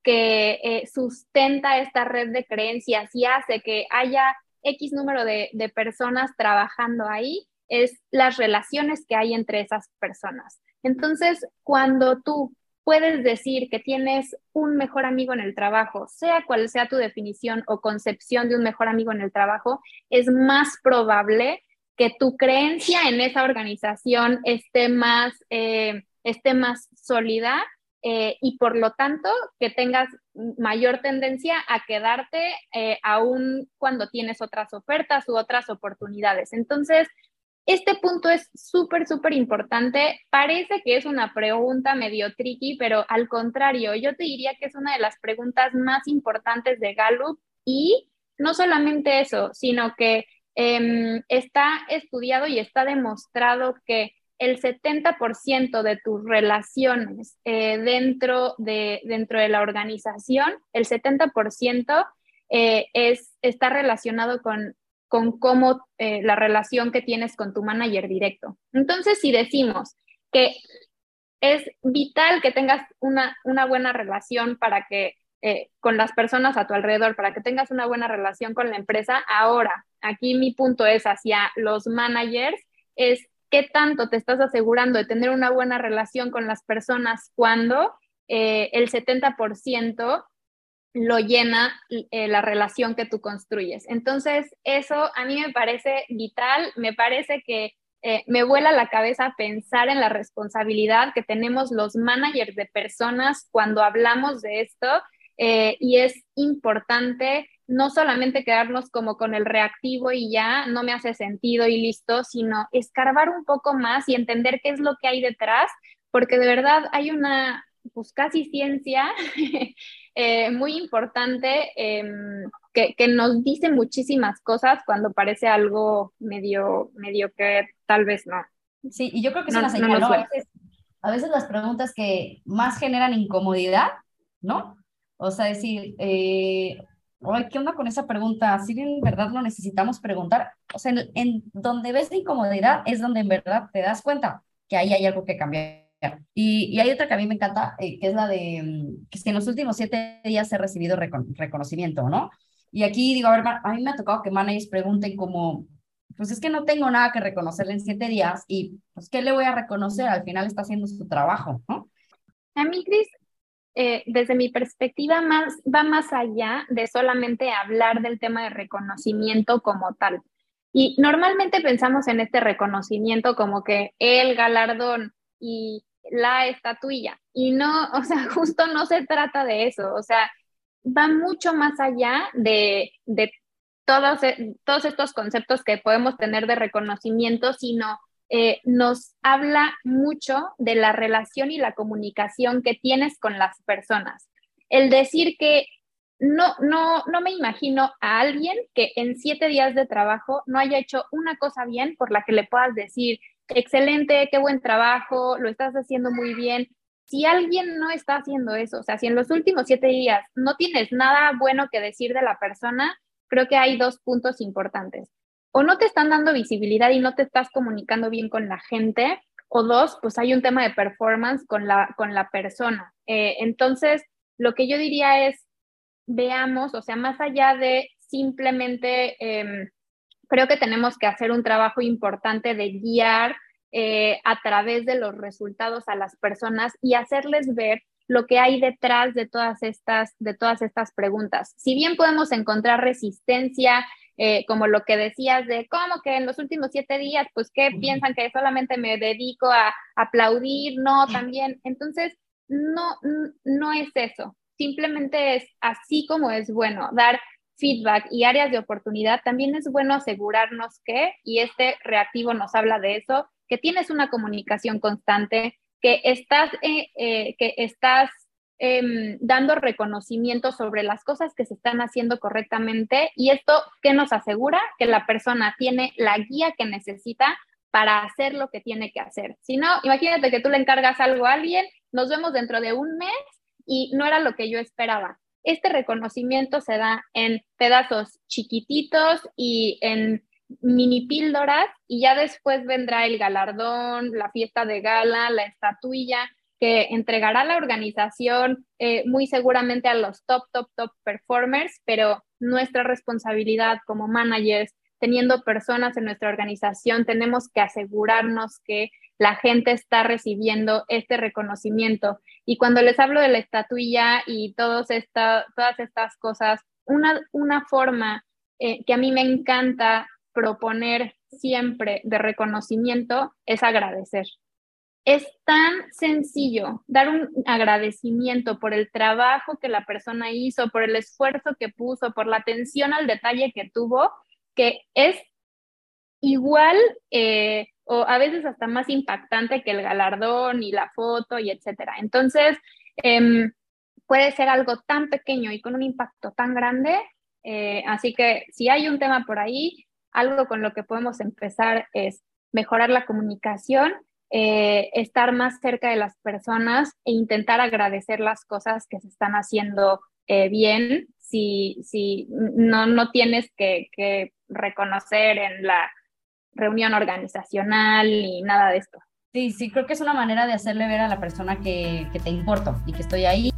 eh, 0.10 0.88
sustenta 0.88 1.80
esta 1.80 2.06
red 2.06 2.30
de 2.30 2.46
creencias 2.46 3.13
y 3.13 3.26
hace 3.26 3.60
que 3.60 3.88
haya 3.89 4.38
X 4.63 4.93
número 4.93 5.26
de, 5.26 5.50
de 5.52 5.67
personas 5.67 6.32
trabajando 6.38 7.10
ahí 7.10 7.46
es 7.67 8.00
las 8.10 8.38
relaciones 8.38 9.06
que 9.06 9.17
hay 9.17 9.34
entre 9.34 9.60
esas 9.60 9.89
personas. 10.00 10.62
Entonces, 10.82 11.46
cuando 11.62 12.22
tú 12.22 12.54
puedes 12.88 13.21
decir 13.21 13.67
que 13.69 13.80
tienes 13.80 14.38
un 14.54 14.78
mejor 14.78 15.06
amigo 15.06 15.34
en 15.34 15.41
el 15.41 15.54
trabajo, 15.54 16.08
sea 16.08 16.45
cual 16.47 16.69
sea 16.69 16.88
tu 16.88 16.95
definición 16.95 17.65
o 17.67 17.82
concepción 17.82 18.47
de 18.47 18.56
un 18.56 18.63
mejor 18.63 18.88
amigo 18.88 19.12
en 19.12 19.19
el 19.19 19.34
trabajo, 19.34 19.82
es 20.10 20.30
más 20.30 20.78
probable 20.82 21.62
que 21.97 22.15
tu 22.17 22.38
creencia 22.38 23.02
en 23.10 23.19
esa 23.19 23.43
organización 23.43 24.39
esté 24.45 24.88
más, 24.88 25.34
eh, 25.50 26.06
esté 26.23 26.54
más 26.54 26.88
sólida 26.95 27.62
eh, 28.04 28.38
y 28.39 28.58
por 28.58 28.78
lo 28.78 28.91
tanto 28.91 29.30
que 29.60 29.69
tengas 29.69 30.08
mayor 30.58 31.00
tendencia 31.00 31.58
a 31.67 31.84
quedarte 31.86 32.54
eh, 32.73 33.00
aún 33.04 33.69
cuando 33.78 34.08
tienes 34.08 34.41
otras 34.41 34.71
ofertas 34.73 35.28
u 35.28 35.36
otras 35.38 35.69
oportunidades. 35.69 36.54
Entonces, 36.54 37.10
este 37.67 37.95
punto 37.95 38.30
es 38.30 38.49
súper, 38.56 39.06
súper 39.06 39.34
importante. 39.34 40.21
Parece 40.30 40.82
que 40.86 40.95
es 40.95 41.06
una 41.06 41.34
pregunta 41.34 41.95
medio 41.95 42.34
tricky, 42.34 42.77
pero 42.77 43.06
al 43.10 43.27
contrario, 43.27 43.93
yo 43.93 44.15
te 44.15 44.23
diría 44.23 44.56
que 44.58 44.67
es 44.67 44.75
una 44.75 44.93
de 44.93 44.99
las 44.99 45.19
preguntas 45.19 45.73
más 45.73 46.08
importantes 46.08 46.80
de 46.80 46.93
Gallup 46.93 47.39
y 47.65 48.10
no 48.38 48.53
solamente 48.53 49.19
eso, 49.19 49.49
sino 49.53 49.95
que 49.97 50.25
em, 50.56 51.21
está 51.27 51.82
estudiado 51.89 52.47
y 52.47 52.58
está 52.58 52.86
demostrado 52.86 53.75
que 53.86 54.13
el 54.39 54.62
70% 54.62 55.82
de 55.82 55.97
tus 55.97 56.23
relaciones 56.23 57.38
eh, 57.43 57.77
dentro, 57.80 58.56
de, 58.60 59.01
dentro 59.03 59.39
de 59.41 59.49
la 59.49 59.62
organización, 59.62 60.53
el 60.71 60.86
70% 60.86 62.06
eh, 62.49 62.88
es, 62.93 63.36
está 63.41 63.69
relacionado 63.69 64.41
con 64.41 64.75
con 65.08 65.39
cómo 65.39 65.88
eh, 65.98 66.22
la 66.22 66.36
relación 66.36 66.91
que 66.91 67.02
tienes 67.02 67.36
con 67.36 67.54
tu 67.54 67.63
manager 67.63 68.08
directo. 68.08 68.58
Entonces, 68.74 69.20
si 69.20 69.32
decimos 69.32 69.96
que 70.32 70.56
es 71.41 71.63
vital 71.84 72.41
que 72.41 72.52
tengas 72.52 72.88
una, 73.00 73.38
una 73.43 73.65
buena 73.65 73.93
relación 73.93 74.58
para 74.58 74.86
que 74.89 75.15
eh, 75.43 75.70
con 75.80 75.98
las 75.98 76.13
personas 76.13 76.58
a 76.58 76.65
tu 76.65 76.74
alrededor, 76.74 77.15
para 77.15 77.34
que 77.34 77.41
tengas 77.41 77.70
una 77.70 77.86
buena 77.86 78.08
relación 78.08 78.56
con 78.56 78.72
la 78.72 78.76
empresa. 78.76 79.24
Ahora, 79.30 79.86
aquí 80.02 80.34
mi 80.34 80.54
punto 80.54 80.86
es 80.86 81.04
hacia 81.04 81.52
los 81.56 81.86
managers, 81.86 82.60
es 82.96 83.28
qué 83.52 83.70
tanto 83.72 84.10
te 84.10 84.17
estás 84.17 84.39
asegurando 84.39 84.98
de 84.98 85.06
tener 85.06 85.30
una 85.30 85.52
buena 85.52 85.78
relación 85.78 86.32
con 86.32 86.48
las 86.48 86.63
personas 86.63 87.32
cuando 87.36 87.93
eh, 88.28 88.72
el 88.74 88.89
70% 88.89 90.26
lo 90.97 91.19
llena 91.19 91.79
eh, 91.89 92.27
la 92.27 92.41
relación 92.41 92.95
que 92.95 93.05
tú 93.05 93.21
construyes. 93.21 93.86
Entonces, 93.88 94.55
eso 94.63 95.10
a 95.15 95.25
mí 95.25 95.39
me 95.39 95.51
parece 95.51 96.05
vital, 96.10 96.71
me 96.75 96.93
parece 96.93 97.43
que 97.45 97.73
eh, 98.03 98.23
me 98.27 98.43
vuela 98.43 98.71
la 98.71 98.89
cabeza 98.89 99.33
pensar 99.38 99.89
en 99.89 99.99
la 99.99 100.10
responsabilidad 100.10 101.13
que 101.13 101.23
tenemos 101.23 101.71
los 101.71 101.95
managers 101.95 102.55
de 102.55 102.65
personas 102.65 103.47
cuando 103.51 103.83
hablamos 103.83 104.41
de 104.41 104.62
esto 104.62 104.88
eh, 105.38 105.77
y 105.79 105.97
es 105.97 106.23
importante 106.36 107.49
no 107.67 107.89
solamente 107.89 108.43
quedarnos 108.43 108.89
como 108.89 109.17
con 109.17 109.36
el 109.36 109.45
reactivo 109.45 110.12
y 110.12 110.31
ya 110.31 110.67
no 110.67 110.83
me 110.83 110.93
hace 110.93 111.13
sentido 111.13 111.67
y 111.67 111.81
listo, 111.81 112.23
sino 112.23 112.67
escarbar 112.71 113.29
un 113.29 113.43
poco 113.45 113.73
más 113.73 114.07
y 114.07 114.15
entender 114.15 114.62
qué 114.63 114.69
es 114.69 114.79
lo 114.79 114.95
que 115.01 115.07
hay 115.10 115.21
detrás, 115.21 115.69
porque 116.12 116.39
de 116.39 116.47
verdad 116.47 116.83
hay 116.93 117.12
una, 117.12 117.65
pues 117.93 118.13
casi 118.13 118.45
ciencia 118.45 119.12
eh, 120.19 120.49
muy 120.49 120.75
importante 120.75 121.71
em, 121.75 122.49
que, 122.73 122.95
que, 122.95 123.08
nos 123.08 123.43
dice 123.43 123.69
muchísimas 123.69 124.41
cosas 124.41 124.80
cuando 124.84 125.13
parece 125.13 125.47
algo 125.47 126.12
medio, 126.17 126.89
medio 126.95 127.32
que 127.34 127.67
tal 127.86 128.03
vez 128.03 128.25
no. 128.25 128.41
Sí, 128.89 129.12
y 129.13 129.21
yo 129.21 129.32
creo 129.32 129.43
que 129.43 129.51
es 129.51 129.56
una 129.56 129.69
señal, 129.69 130.01
A, 130.01 130.10
veces, 130.10 130.47
a, 131.03 131.12
veces, 131.12 131.30
las 131.30 131.45
preguntas 131.45 131.93
que 131.93 132.41
más 132.45 132.80
generan 132.80 133.13
incomodidad, 133.13 133.89
¿no? 134.41 134.75
O 135.17 135.30
sea, 135.30 135.45
decir, 135.45 135.93
eh, 135.99 136.84
¿qué 137.51 137.60
onda 137.60 137.73
con 137.73 137.86
esa 137.86 138.08
pregunta? 138.08 138.58
Si 138.58 138.80
en 138.80 138.99
verdad 139.01 139.30
lo 139.30 139.43
necesitamos 139.43 139.99
preguntar. 139.99 140.53
O 140.73 140.80
sea, 140.80 140.93
en, 140.93 141.12
en 141.13 141.43
donde 141.53 141.91
ves 141.91 142.10
la 142.10 142.17
incomodidad 142.17 142.82
es 142.88 142.99
donde 143.01 143.19
en 143.19 143.27
verdad 143.27 143.69
te 143.71 143.84
das 143.84 144.01
cuenta 144.01 144.41
que 144.67 144.77
ahí 144.77 144.93
hay 144.93 145.06
algo 145.06 145.25
que 145.25 145.38
cambiar. 145.38 145.87
Y, 146.33 146.65
y, 146.65 146.79
hay 146.79 146.91
otra 146.91 147.07
que 147.07 147.13
a 147.15 147.17
mí 147.17 147.25
me 147.25 147.36
encanta, 147.36 147.75
eh, 147.79 147.99
que 147.99 148.07
es 148.07 148.13
la 148.13 148.27
de 148.27 148.62
mm, 148.63 149.07
que, 149.10 149.19
en 149.25 149.36
los 149.36 149.47
últimos 149.47 149.77
siete 149.77 150.21
días 150.23 150.51
he 150.51 150.57
recibido 150.57 150.95
reconocimiento, 150.95 152.07
¿no? 152.10 152.29
Y 152.71 152.83
aquí 152.83 153.13
digo, 153.13 153.29
a 153.29 153.38
ver, 153.38 153.43
a 153.63 153.73
mí 153.73 153.81
me 153.81 153.91
ha 153.91 153.95
tocado 153.95 154.21
que 154.21 154.29
managers 154.29 154.67
pregunten 154.67 155.15
como, 155.15 155.65
pues 156.15 156.31
es 156.31 156.39
que 156.39 156.49
no 156.49 156.63
tengo 156.65 156.89
nada 156.91 157.12
que 157.12 157.19
reconocerle 157.19 157.73
en 157.73 157.79
siete 157.79 158.07
días 158.07 158.43
y 158.47 158.79
pues 158.93 159.10
¿qué 159.10 159.21
le 159.21 159.31
voy 159.31 159.45
a 159.45 159.55
reconocer? 159.55 160.07
Al 160.07 160.23
final 160.23 160.45
está 160.45 160.62
haciendo 160.62 160.86
su 160.86 161.07
trabajo, 161.07 161.62
¿no? 161.67 161.89
A 162.55 162.63
mí, 162.63 162.83
Cris, 162.83 163.07
eh, 163.75 164.03
desde 164.07 164.36
mi 164.36 164.49
perspectiva, 164.49 165.21
más, 165.21 165.53
va 165.63 165.83
más 165.83 166.12
allá 166.12 166.65
de 166.69 166.88
solamente 166.88 167.51
hablar 167.51 168.01
del 168.01 168.19
tema 168.19 168.43
de 168.43 168.49
reconocimiento 168.49 169.62
como 169.62 169.93
tal. 169.93 170.21
Y 170.73 170.95
normalmente 170.99 171.62
pensamos 171.62 172.07
en 172.07 172.19
este 172.19 172.39
reconocimiento 172.39 173.36
como 173.36 173.63
que 173.63 173.91
el 173.99 174.36
galardón 174.36 175.13
y 175.39 175.83
la 176.12 176.48
estatuilla. 176.48 177.20
Y 177.34 177.52
no, 177.52 177.89
o 177.93 178.04
sea, 178.04 178.30
justo 178.34 178.67
no 178.67 178.86
se 178.86 179.06
trata 179.06 179.46
de 179.46 179.67
eso, 179.67 179.93
o 179.93 180.04
sea, 180.04 180.32
va 180.86 181.08
mucho 181.08 181.54
más 181.54 181.80
allá 181.80 182.30
de, 182.34 182.91
de 183.06 183.32
todos, 183.86 184.24
e, 184.24 184.56
todos 184.63 184.86
estos 184.86 185.13
conceptos 185.13 185.63
que 185.63 185.78
podemos 185.78 186.17
tener 186.17 186.48
de 186.48 186.56
reconocimiento, 186.56 187.54
sino 187.54 188.00
eh, 188.30 188.60
nos 188.65 189.15
habla 189.22 189.74
mucho 189.84 190.50
de 190.58 190.76
la 190.76 190.91
relación 190.91 191.52
y 191.52 191.58
la 191.58 191.74
comunicación 191.74 192.62
que 192.62 192.76
tienes 192.76 193.20
con 193.20 193.38
las 193.39 193.62
personas. 193.63 194.30
El 194.70 194.89
decir 194.89 195.38
que 195.39 195.65
no, 196.20 196.56
no, 196.60 197.04
no 197.06 197.22
me 197.22 197.32
imagino 197.32 197.93
a 198.02 198.20
alguien 198.20 198.58
que 198.74 198.91
en 198.96 199.17
siete 199.17 199.48
días 199.48 199.76
de 199.76 199.86
trabajo 199.86 200.43
no 200.46 200.60
haya 200.60 200.78
hecho 200.80 201.06
una 201.12 201.38
cosa 201.38 201.65
bien 201.65 201.96
por 201.96 202.12
la 202.12 202.24
que 202.24 202.34
le 202.34 202.43
puedas 202.43 202.76
decir, 202.76 203.20
excelente, 203.49 204.27
qué 204.31 204.38
buen 204.38 204.62
trabajo, 204.62 205.38
lo 205.38 205.49
estás 205.49 205.73
haciendo 205.73 206.12
muy 206.12 206.33
bien. 206.33 206.67
Si 207.05 207.25
alguien 207.25 207.79
no 207.79 207.89
está 207.89 208.17
haciendo 208.17 208.55
eso, 208.55 208.79
o 208.79 208.83
sea, 208.83 208.97
si 208.97 209.07
en 209.07 209.15
los 209.15 209.31
últimos 209.31 209.63
siete 209.67 209.88
días 209.88 210.25
no 210.36 210.55
tienes 210.55 210.91
nada 210.91 211.31
bueno 211.39 211.69
que 211.71 211.79
decir 211.79 212.13
de 212.13 212.21
la 212.21 212.38
persona, 212.39 212.97
creo 213.27 213.47
que 213.47 213.55
hay 213.55 213.77
dos 213.77 213.99
puntos 213.99 214.41
importantes. 214.41 215.10
O 215.51 215.63
no 215.63 215.77
te 215.77 215.86
están 215.86 216.10
dando 216.10 216.33
visibilidad 216.33 216.89
y 216.89 216.99
no 216.99 217.15
te 217.15 217.23
estás 217.23 217.49
comunicando 217.49 218.10
bien 218.10 218.29
con 218.29 218.49
la 218.49 218.60
gente, 218.60 219.21
o 219.49 219.63
dos, 219.63 219.97
pues 220.01 220.17
hay 220.17 220.33
un 220.33 220.41
tema 220.41 220.63
de 220.63 220.73
performance 220.73 221.45
con 221.45 221.67
la, 221.67 221.93
con 221.95 222.13
la 222.13 222.29
persona. 222.29 222.93
Eh, 223.05 223.38
entonces, 223.39 224.03
lo 224.38 224.53
que 224.53 224.67
yo 224.67 224.77
diría 224.77 225.27
es, 225.27 225.45
veamos, 226.05 226.73
o 226.73 226.81
sea, 226.81 226.95
más 226.95 227.19
allá 227.21 227.55
de 227.55 227.89
simplemente 227.99 229.15
em, 229.19 229.69
creo 230.28 230.48
que 230.48 230.58
tenemos 230.58 230.98
que 230.98 231.08
hacer 231.08 231.32
un 231.32 231.44
trabajo 231.44 231.82
importante 231.82 232.56
de 232.56 232.70
guiar 232.72 233.36
eh, 233.72 234.20
a 234.24 234.42
través 234.42 234.86
de 234.86 234.96
los 234.96 235.16
resultados 235.16 235.84
a 235.88 235.96
las 235.96 236.16
personas 236.18 236.74
y 236.82 236.94
hacerles 236.94 237.54
ver 237.54 237.82
lo 238.08 238.26
que 238.26 238.40
hay 238.40 238.62
detrás 238.62 239.13
de 239.13 239.28
todas 239.28 239.62
estas, 239.63 240.16
de 240.20 240.34
todas 240.34 240.62
estas 240.62 240.94
preguntas. 240.94 241.54
Si 241.58 241.76
bien 241.76 241.98
podemos 241.98 242.32
encontrar 242.32 242.82
resistencia, 242.82 243.86
eh, 244.20 244.46
como 244.48 244.66
lo 244.66 244.84
que 244.84 244.98
decías 244.98 245.46
de 245.46 245.68
cómo 245.68 246.02
que 246.04 246.18
en 246.18 246.26
los 246.26 246.40
últimos 246.40 246.70
siete 246.72 246.98
días, 246.98 247.28
pues 247.34 247.52
que 247.52 247.70
piensan 247.80 248.16
que 248.16 248.32
solamente 248.32 248.78
me 248.78 248.98
dedico 248.98 249.52
a, 249.52 249.76
aplaudir, 249.96 250.80
no, 250.80 251.06
también. 251.08 251.60
Entonces, 251.63 252.18
no, 252.48 252.96
no 253.44 253.74
es 253.74 253.90
eso. 253.94 254.36
Simplemente 254.58 255.36
es 255.36 255.44
así 255.62 256.08
como 256.08 256.32
es 256.32 256.52
bueno, 256.52 256.90
dar 256.94 257.20
feedback 257.58 258.08
y 258.12 258.24
áreas 258.24 258.52
de 258.52 258.60
oportunidad, 258.60 259.22
también 259.24 259.56
es 259.56 259.70
bueno 259.72 259.93
asegurarnos 259.93 260.82
que, 260.86 261.13
y 261.24 261.39
este 261.39 261.76
reactivo 261.84 262.34
nos 262.34 262.56
habla 262.56 262.80
de 262.80 262.98
eso, 262.98 263.28
que 263.48 263.58
tienes 263.58 263.89
una 263.89 264.10
comunicación 264.10 264.80
constante, 264.80 265.58
que 265.82 266.02
estás, 266.04 266.52
eh, 266.62 266.88
eh, 266.96 267.36
que 267.38 267.54
estás 267.58 268.10
em, 268.60 269.17
dando 269.22 269.54
reconocimiento 269.56 270.52
sobre 270.52 270.82
las 270.82 271.04
cosas 271.04 271.34
que 271.36 271.46
se 271.46 271.54
están 271.54 271.80
haciendo 271.80 272.20
correctamente 272.20 273.12
y 273.15 273.30
esto 273.30 273.54
que 273.84 273.93
nos 273.93 274.12
asegura 274.12 274.60
que 274.80 274.88
la 274.88 275.06
persona 275.06 275.56
tiene 275.60 275.93
la 275.98 276.17
guía 276.17 276.56
que 276.58 276.65
necesita 276.65 277.38
para 277.70 278.00
hacer 278.00 278.34
lo 278.34 278.50
que 278.50 278.62
tiene 278.62 278.91
que 278.91 279.00
hacer. 279.00 279.36
Si 279.41 279.58
no, 279.58 279.67
imagínate 279.84 280.32
que 280.32 280.39
tú 280.39 280.50
le 280.50 280.58
encargas 280.58 281.00
algo 281.00 281.28
a 281.28 281.34
alguien, 281.34 281.65
nos 281.91 282.10
vemos 282.10 282.34
dentro 282.34 282.60
de 282.60 282.74
un 282.74 282.98
mes 282.98 283.12
y 283.67 283.91
no 283.93 284.06
era 284.06 284.20
lo 284.20 284.34
que 284.36 284.50
yo 284.50 284.58
esperaba. 284.58 285.20
Este 285.47 285.69
reconocimiento 285.69 286.60
se 286.60 286.77
da 286.77 287.05
en 287.13 287.39
pedazos 287.55 288.19
chiquititos 288.27 289.21
y 289.38 289.79
en 289.81 290.27
mini 290.60 291.07
píldoras 291.07 291.69
y 291.88 292.01
ya 292.01 292.15
después 292.15 292.65
vendrá 292.65 293.05
el 293.05 293.17
galardón, 293.17 294.12
la 294.12 294.29
fiesta 294.31 294.65
de 294.65 294.81
gala, 294.81 295.29
la 295.29 295.43
estatuilla 295.43 296.29
que 296.60 296.88
entregará 296.89 297.45
la 297.45 297.55
organización 297.55 298.65
eh, 298.77 299.07
muy 299.07 299.25
seguramente 299.25 299.88
a 299.88 299.93
los 299.93 300.25
top, 300.25 300.43
top, 300.51 300.67
top 300.75 300.91
performers, 301.05 301.81
pero 301.86 302.25
nuestra 302.41 302.83
responsabilidad 302.83 303.77
como 303.86 304.10
managers, 304.10 304.75
teniendo 304.99 305.43
personas 305.43 305.97
en 305.97 306.05
nuestra 306.05 306.29
organización, 306.29 307.05
tenemos 307.05 307.49
que 307.49 307.62
asegurarnos 307.62 308.60
que 308.65 308.89
la 309.17 309.36
gente 309.36 309.71
está 309.71 310.03
recibiendo 310.03 310.86
este 310.88 311.17
reconocimiento. 311.17 312.19
Y 312.45 312.57
cuando 312.57 312.81
les 312.81 312.99
hablo 312.99 313.19
de 313.19 313.29
la 313.29 313.39
estatuilla 313.39 314.21
y 314.25 314.53
todas 314.53 314.89
estas 314.91 316.17
cosas, 316.19 316.62
una, 316.86 317.21
una 317.31 317.65
forma 317.65 318.23
eh, 318.60 318.83
que 318.86 318.93
a 318.93 318.97
mí 318.97 319.12
me 319.12 319.21
encanta 319.21 320.07
proponer 320.33 321.15
siempre 321.29 322.01
de 322.03 322.17
reconocimiento 322.17 323.33
es 323.45 323.63
agradecer. 323.63 324.25
Es 325.05 325.25
tan 325.45 325.73
sencillo 325.91 326.83
dar 326.88 327.07
un 327.07 327.29
agradecimiento 327.45 328.60
por 328.60 328.73
el 328.73 328.91
trabajo 328.91 329.57
que 329.57 329.69
la 329.69 329.86
persona 329.86 330.31
hizo, 330.31 330.67
por 330.69 330.83
el 330.83 330.95
esfuerzo 330.95 331.55
que 331.57 331.69
puso, 331.69 332.12
por 332.12 332.27
la 332.27 332.38
atención 332.38 332.93
al 332.93 333.07
detalle 333.07 333.51
que 333.55 333.69
tuvo, 333.73 334.12
que 334.58 334.82
es 334.93 335.15
igual 336.20 336.78
eh, 337.12 337.67
o 337.86 338.04
a 338.08 338.17
veces 338.17 338.46
hasta 338.46 338.67
más 338.67 338.89
impactante 338.89 339.63
que 339.63 339.72
el 339.72 339.82
galardón 339.82 340.63
y 340.63 340.72
la 340.72 340.91
foto 340.93 341.39
y 341.39 341.52
etcétera. 341.52 341.96
Entonces, 342.00 342.58
em, 342.98 343.54
puede 344.08 344.32
ser 344.32 344.50
algo 344.50 344.78
tan 344.86 345.10
pequeño 345.10 345.52
y 345.52 345.62
con 345.62 345.76
un 345.76 345.84
impacto 345.84 346.32
tan 346.32 346.54
grande. 346.54 346.98
Eh, 347.43 347.84
así 347.88 348.13
que 348.13 348.46
si 348.52 348.67
hay 348.70 348.89
un 348.89 349.00
tema 349.00 349.24
por 349.26 349.39
ahí, 349.39 349.86
algo 350.12 350.48
con 350.48 350.62
lo 350.62 350.74
que 350.74 350.84
podemos 350.84 351.20
empezar 351.22 351.88
es 351.93 352.24
mejorar 352.52 352.89
la 352.89 353.06
comunicación, 353.06 353.93
eh, 354.32 354.89
estar 354.93 355.32
más 355.32 355.60
cerca 355.62 355.89
de 355.89 355.96
las 355.96 356.17
personas 356.17 356.93
e 357.06 357.12
intentar 357.12 357.62
agradecer 357.62 358.20
las 358.20 358.43
cosas 358.43 358.88
que 358.89 359.00
se 359.00 359.08
están 359.08 359.34
haciendo 359.34 360.02
bien. 360.28 361.08
Si, 361.30 361.78
si 361.84 362.28
no, 362.30 362.86
no 362.86 363.12
tienes 363.12 363.52
que, 363.58 363.90
reconocer 364.50 365.38
en 365.38 365.63
la 365.63 365.92
reunión 366.54 366.94
organizacional 366.94 368.08
y 368.10 368.42
nada 368.44 368.72
de 368.72 368.78
esto. 368.78 368.98
Sí, 369.34 369.52
sí, 369.52 369.70
creo 369.70 369.86
que 369.86 369.94
es 369.94 370.02
una 370.02 370.13
manera 370.13 370.48
de 370.48 370.54
hacerle 370.54 370.88
ver 370.88 371.02
a 371.02 371.10
la 371.10 371.20
persona 371.20 371.60
que, 371.60 372.08
que 372.13 372.20
te 372.20 372.30
importo 372.30 372.82
y 372.86 372.94
que 372.94 373.02
estoy 373.02 373.26
ahí. 373.26 373.52